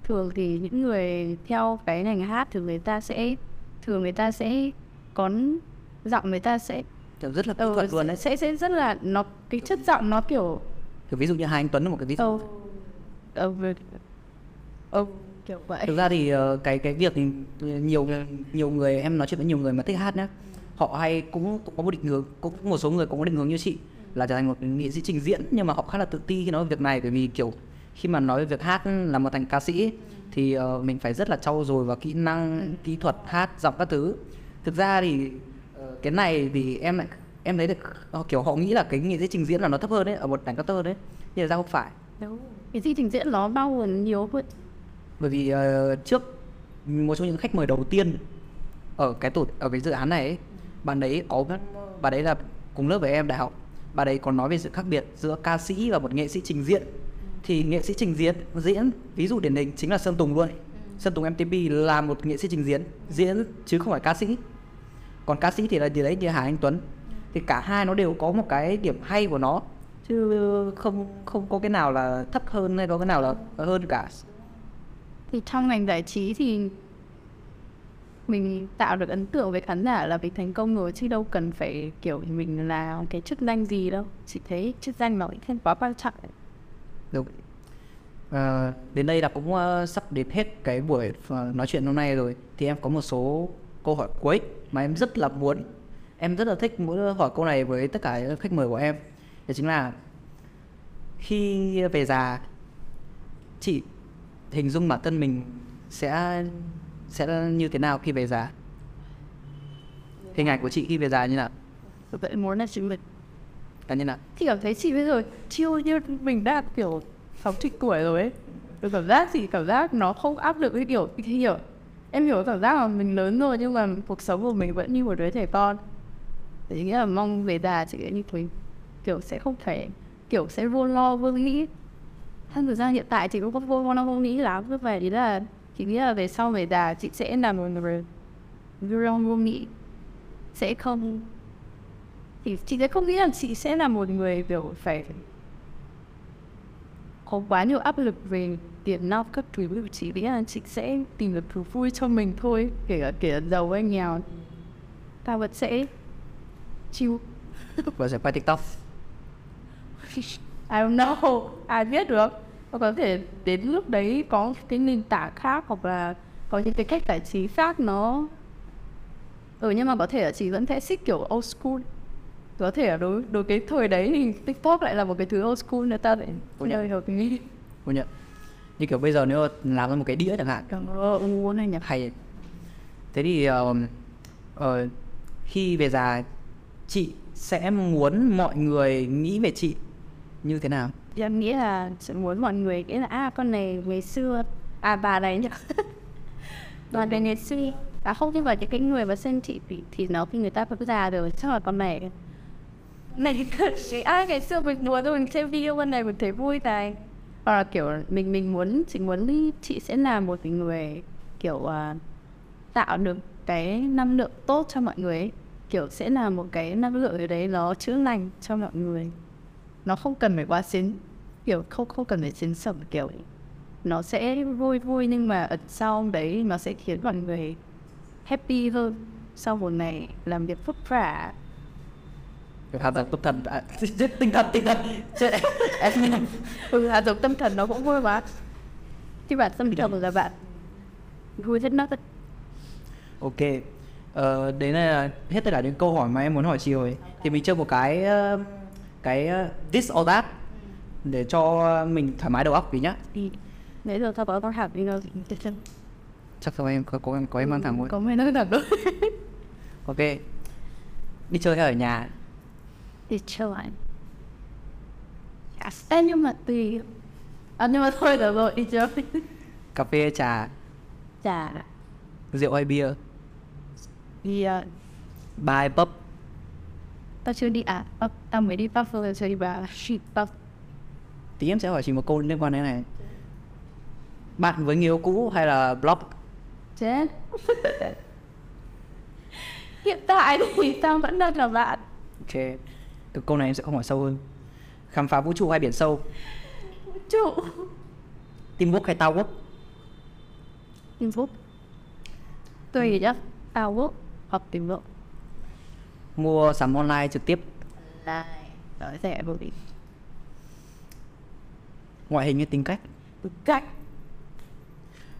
[0.03, 3.35] thường thì những người theo cái ngành hát thì người ta sẽ
[3.81, 4.69] thường người ta sẽ
[5.13, 5.29] có
[6.05, 6.83] giọng người ta sẽ
[7.21, 8.15] kiểu rất là kỹ ờ, thuật luôn đấy.
[8.15, 10.61] sẽ sẽ rất là nó cái chất giọng nó kiểu
[11.09, 12.39] kiểu ví dụ như hai anh Tuấn là một cái ví dụ.
[13.35, 13.73] Ờ về-
[14.91, 15.05] ờ
[15.45, 15.83] kiểu vậy.
[15.87, 17.21] Thực ra thì ờ, cái cái việc thì
[17.61, 18.07] nhiều
[18.53, 20.27] nhiều người em nói chuyện với nhiều người mà thích hát nhá
[20.75, 23.35] họ hay cũng, cũng có một định hướng cũng một số người cũng có định
[23.35, 23.77] hướng như chị
[24.15, 26.45] là trở thành một nghệ sĩ trình diễn nhưng mà họ khá là tự ti
[26.45, 27.53] khi nói về việc này bởi vì kiểu
[27.95, 29.91] khi mà nói về việc hát là một thành ca sĩ
[30.31, 33.75] thì ờ, mình phải rất là trau dồi vào kỹ năng kỹ thuật hát giọng
[33.77, 34.15] các thứ.
[34.63, 35.31] Thực ra thì
[36.01, 37.07] cái này thì em lại
[37.43, 37.77] em thấy được
[38.11, 40.15] ờ, kiểu họ nghĩ là cái nghệ sĩ trình diễn là nó thấp hơn đấy
[40.15, 40.95] ở một đẳng cấp thấp hơn đấy
[41.35, 41.91] nhưng ra không phải.
[42.73, 44.45] Cái gì trình diễn nó bao gồm nhiều hơn.
[45.19, 46.37] Bởi vì ờ, trước
[46.85, 48.17] một trong những khách mời đầu tiên
[48.97, 50.37] ở cái tổ ở cái dự án này ấy,
[50.83, 51.45] bạn đấy có
[52.01, 52.35] bạn đấy là
[52.75, 53.53] cùng lớp với em đại học
[53.93, 56.41] bạn đấy còn nói về sự khác biệt giữa ca sĩ và một nghệ sĩ
[56.43, 56.83] trình diễn.
[57.43, 60.49] Thì nghệ sĩ trình diễn diễn ví dụ điển hình chính là sơn tùng luôn
[60.99, 64.37] sơn tùng mtp là một nghệ sĩ trình diễn diễn chứ không phải ca sĩ
[65.31, 66.79] còn ca sĩ thì là gì đấy như hà anh tuấn.
[67.33, 69.61] Thì cả hai nó đều có một cái điểm hay của nó.
[70.07, 73.85] Chứ không không có cái nào là thấp hơn hay có cái nào là hơn
[73.89, 74.07] cả.
[75.31, 76.69] Thì trong ngành giải trí thì
[78.27, 81.23] mình tạo được ấn tượng với khán giả là mình thành công rồi chứ đâu
[81.23, 84.05] cần phải kiểu mình là cái chức danh gì đâu.
[84.25, 86.13] Chỉ thấy chức danh nó cũng không quá quan trọng.
[87.11, 87.27] Đúng.
[88.29, 91.95] Ờ, đến đây là cũng ờ, sắp đến hết cái buổi ờ, nói chuyện hôm
[91.95, 92.35] nay rồi.
[92.57, 93.49] Thì em có một số
[93.83, 95.63] câu hỏi cuối mà em rất là muốn
[96.17, 98.95] em rất là thích muốn hỏi câu này với tất cả khách mời của em.
[99.47, 99.91] Đó chính là
[101.17, 102.41] khi về già
[103.59, 103.81] chị
[104.51, 105.41] hình dung bản thân mình
[105.89, 106.43] sẽ
[107.07, 108.51] sẽ như thế nào khi về già?
[110.33, 111.49] Hình ảnh của chị khi về già như nào?
[112.11, 112.99] Vậy muốn là chị mình
[113.87, 117.01] là như nào thì cảm thấy chị bây giờ chiêu như mình đã kiểu
[117.35, 118.31] sáu chục tuổi rồi ấy.
[118.91, 121.57] Cảm giác thì cảm giác nó không áp lực cái kiểu hiểu
[122.11, 124.93] em hiểu cảm giác là mình lớn rồi nhưng mà cuộc sống của mình vẫn
[124.93, 125.77] như một đứa trẻ con.
[126.69, 128.45] Thì nghĩa là mong về già chị như thế,
[129.03, 129.87] kiểu sẽ không thể,
[130.29, 131.65] kiểu sẽ vô lo, vô nghĩ.
[132.53, 134.99] Thân thực ra hiện tại chị cũng có vô lo, vô nghĩ lắm, cứ về
[134.99, 135.41] ý là
[135.77, 138.05] chị nghĩ là về sau về già chị sẽ là một người
[138.81, 139.67] vô lo, vô nghĩ.
[140.53, 141.21] Sẽ không,
[142.45, 145.03] thì chị sẽ không nghĩ là chị sẽ là một người, kiểu, phải
[147.25, 150.99] có quá nhiều áp lực về tiền nong các thứ chị nghĩ là chị sẽ
[151.17, 154.19] tìm được thú vui cho mình thôi kể cả kể cả giàu hay nghèo.
[155.23, 155.85] Ta vẫn sẽ
[156.91, 157.15] chill.
[157.97, 158.59] Và sẽ quay tiktok.
[160.15, 160.21] I
[160.69, 162.29] don't know ai biết được.
[162.71, 166.15] Và có thể đến lúc đấy có cái nền tảng khác hoặc là
[166.49, 168.27] có những cái cách giải trí khác nó.
[169.59, 171.81] Ừ nhưng mà có thể là chị vẫn sẽ thích kiểu old school.
[172.57, 175.43] Có thể là đối đối cái thời đấy thì tiktok lại là một cái thứ
[175.43, 176.15] old school người ta
[176.59, 177.39] lại hợp cái
[177.85, 178.07] nhận
[178.81, 180.63] như kiểu bây giờ nếu làm ra một cái đĩa chẳng hạn.
[181.55, 181.77] Này nhỉ?
[181.81, 182.11] Hay.
[183.13, 183.75] Thế thì ờ,
[184.55, 184.87] ờ,
[185.45, 186.23] khi về già
[186.87, 189.75] chị sẽ muốn mọi người nghĩ về chị
[190.43, 190.89] như thế nào?
[191.15, 194.43] Em nghĩ là sẽ muốn mọi người nghĩ là à con này ngày xưa
[194.81, 195.49] à bà này nhỉ?
[196.91, 197.71] Bà này ngày xưa.
[198.03, 200.49] À không nhưng mà những cái người mà xem chị thì, thì nó khi người
[200.49, 202.11] ta vẫn già rồi chắc là con này.
[203.17, 203.45] Này
[203.89, 206.59] thì ai ngày xưa mình đùa rồi mình xem video con này mình thấy vui
[206.63, 206.95] này
[207.45, 211.03] hoặc là kiểu mình mình muốn chị muốn đi chị sẽ là một cái người
[211.39, 211.97] kiểu uh,
[212.73, 215.31] tạo được cái năng lượng tốt cho mọi người ấy.
[215.69, 219.11] kiểu sẽ là một cái năng lượng ở đấy nó chữa lành cho mọi người
[219.85, 220.93] nó không cần phải quá xín
[221.45, 223.19] kiểu không không cần phải xín sẩm kiểu ấy.
[223.83, 227.55] nó sẽ vui vui nhưng mà ở sau đấy nó sẽ khiến mọi người
[228.23, 228.95] happy hơn
[229.35, 231.33] sau một ngày làm việc vất vả
[232.79, 233.61] hạt giống tâm thần à,
[234.19, 234.77] tinh thần tinh thần
[235.19, 235.33] Chết.
[235.79, 236.25] Em-
[236.71, 238.21] ừ hạt giống tâm thần nó cũng vui quá.
[239.29, 239.93] Thì bạn tâm thần.
[240.01, 240.31] là bạn
[241.37, 241.87] vui rất nó
[243.19, 243.41] ok
[244.13, 246.97] ờ, đấy là hết tất cả những câu hỏi mà em muốn hỏi chị rồi.
[247.23, 248.39] Thì mình chơi một cái ờ,
[249.01, 250.25] cái ờ, this or that
[251.03, 252.95] để cho mình thoải mái đầu óc tí nhá.
[253.13, 253.31] Đi.
[253.83, 254.99] Đấy rồi tao bảo tao học đi đâu.
[256.39, 258.47] Chắc sao em có có em có em mang thẳng thôi có mấy nó thật
[258.51, 258.63] đấy
[259.85, 259.97] ok.
[261.29, 262.09] Đi chơi hay ở nhà
[263.11, 263.53] đi chơi
[265.63, 265.85] yes.
[265.89, 266.81] Ê, nhưng mà tùy.
[267.57, 268.87] À, nhưng mà thôi được rồi đi chơi
[269.75, 270.47] cà phê trà?
[271.23, 271.51] Chả
[272.33, 272.93] rượu hay bia?
[274.23, 274.63] Đi uh,
[275.47, 275.89] hay pub?
[277.23, 280.27] Tao chưa đi à tao, tao mới đi Buffalo chưa đi bà shit tao
[281.39, 282.83] tí em sẽ hỏi chị một câu liên quan đến này.
[284.37, 285.99] Bạn với người yêu cũ hay là blog
[286.75, 287.07] chết.
[289.85, 291.79] Hiện tại thì tao vẫn đang là bạn.
[292.19, 292.35] Ok
[293.13, 294.17] từ câu này em sẽ không hỏi sâu hơn.
[294.89, 296.01] Khám phá vũ trụ hay biển sâu.
[297.09, 297.33] Chủ
[298.57, 299.27] teamwork hay tao quốc?
[300.99, 301.29] Hạnh phúc
[302.71, 303.13] tùy nhá
[303.53, 303.93] tao quốc
[304.29, 304.79] hoặc tìm vợ
[306.15, 307.39] mua sắm online trực tiếp.
[308.05, 308.49] Này
[308.79, 309.47] nói rẻ vô đi
[312.09, 312.79] ngoại hình hay tính cách.
[313.45, 313.63] Cách.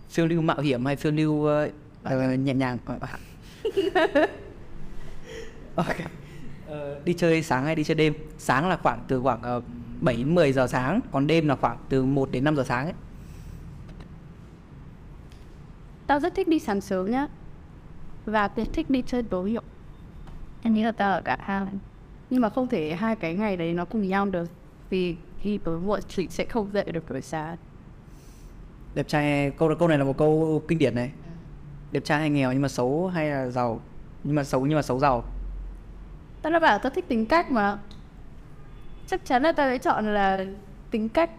[0.10, 1.70] Phiêu lưu mạo hiểm hay phiêu lưu ờ,
[2.04, 2.78] ờ, nhẹ nhàng?
[2.86, 2.98] Ờ,
[5.76, 5.96] ok
[7.06, 8.14] đi chơi sáng hay đi chơi đêm?
[8.38, 9.64] Sáng là khoảng từ khoảng uh,
[10.02, 12.86] 7 đến 10 giờ sáng còn đêm là khoảng từ 1 đến 5 giờ sáng
[12.86, 12.94] ấy.
[16.08, 17.28] Tao rất thích đi sáng sớm nhá
[18.26, 19.62] và tao thích đi chơi đấu hiệu
[20.64, 21.66] em nghĩ là tao ở cả hai
[22.30, 24.50] nhưng mà không thể hai cái ngày đấy nó cùng nhau được
[24.90, 27.58] vì khi tối muộn chị sẽ không dậy được buổi sáng.
[28.96, 31.12] Đẹp trai câu câu này là một câu kinh điển này.
[31.92, 33.82] Đẹp trai hay nghèo nhưng mà xấu hay là giàu?
[34.24, 35.24] Nhưng mà xấu nhưng mà xấu giàu
[36.42, 37.78] tao đã bảo tao thích tính cách mà.
[39.08, 40.46] Chắc chắn là tao sẽ chọn là
[40.92, 41.30] tính cách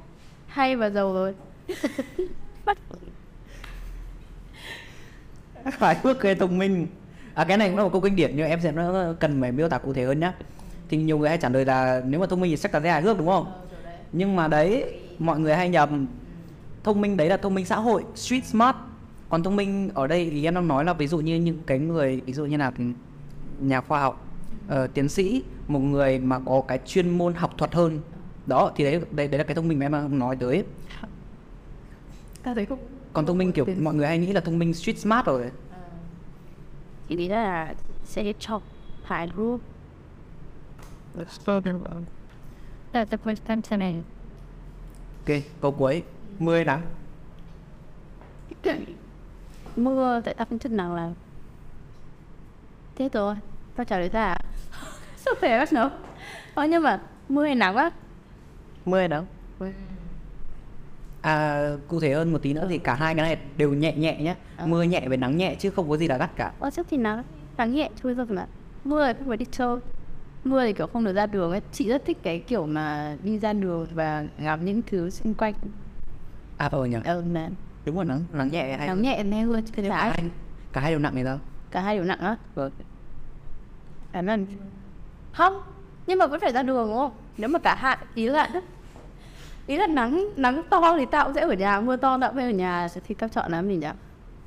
[0.46, 1.34] hay và giàu rồi.
[2.64, 2.78] Bắt.
[5.78, 6.86] Phải bước về thông minh.
[7.34, 9.52] À cái này cũng là một câu kinh điển, nhưng em sẽ nó cần phải
[9.52, 10.34] miêu tả cụ thể hơn nhá.
[10.88, 12.90] Thì nhiều người hay trả lời là nếu mà thông minh thì chắc chắn sẽ
[12.90, 13.52] hài hước, đúng không?
[14.12, 16.06] Nhưng mà đấy, mọi người hay nhầm.
[16.84, 18.76] Thông minh đấy là thông minh xã hội, street smart.
[19.28, 21.78] Còn thông minh ở đây thì em đang nói là ví dụ như những cái
[21.78, 22.72] người, ví dụ như là
[23.60, 24.26] nhà khoa học
[24.72, 28.00] ờ, tiến sĩ một người mà có cái chuyên môn học thuật hơn.
[28.46, 30.64] Đó thì đấy đấy, đấy là cái thông minh mà em đang nói tới.
[32.42, 32.78] Tao thấy không?
[33.12, 35.50] Còn thông minh kiểu Tiến- mọi người hay nghĩ là thông minh street smart rồi.
[37.08, 38.62] Thì đấy là sẽ chọn
[39.04, 39.60] hai group.
[42.92, 43.92] That's the first time to me.
[45.26, 46.02] ok câu cuối.
[46.38, 46.82] Mưa nắng?
[49.76, 51.10] Mưa tại tao không thích nắng là
[52.96, 53.34] Thế rồi.
[53.76, 54.34] Tao trả lời ra
[55.24, 55.90] Sao phải bắt nữa
[56.54, 57.90] Ờ nhưng mà mưa hay nắng á
[58.84, 59.26] mưa hay nắng.
[61.22, 64.16] À cụ thể hơn một tí nữa thì cả hai cái này đều nhẹ nhẹ
[64.22, 64.66] nhé Ờ.
[64.66, 66.52] mưa nhẹ với nắng nhẹ chứ không có gì là gắt cả.
[66.60, 67.22] Ờ trước thì nắng
[67.56, 68.46] Nắng nhẹ thôi rồi mà.
[68.84, 69.76] Mưa thì không phải đi chơi.
[70.44, 71.60] Mưa thì kiểu không được ra đường ấy.
[71.72, 75.54] Chị rất thích cái kiểu mà đi ra đường và ngắm những thứ xung quanh.
[76.56, 76.96] À ờ nhỉ?
[77.04, 77.48] Ờ mà.
[77.84, 80.24] Đúng rồi nắng nắng nhẹ hay Nắng nhẹ nghe hơn cả hai
[80.72, 81.38] cả hai đều nặng này đâu
[81.70, 82.36] cả hai đều nặng á.
[82.54, 82.72] Vâng.
[84.12, 84.46] À lần
[85.32, 85.62] không,
[86.06, 87.12] nhưng mà vẫn phải ra đường, đúng không?
[87.36, 88.50] Nếu mà cả hạn ý là
[89.66, 92.36] ý là nắng nắng to thì tao cũng sẽ ở nhà, mưa to tao cũng
[92.36, 93.88] phải ở nhà, thì tao chọn làm gì nhỉ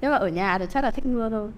[0.02, 1.50] nếu mà ở nhà thì chắc là thích mưa thôi.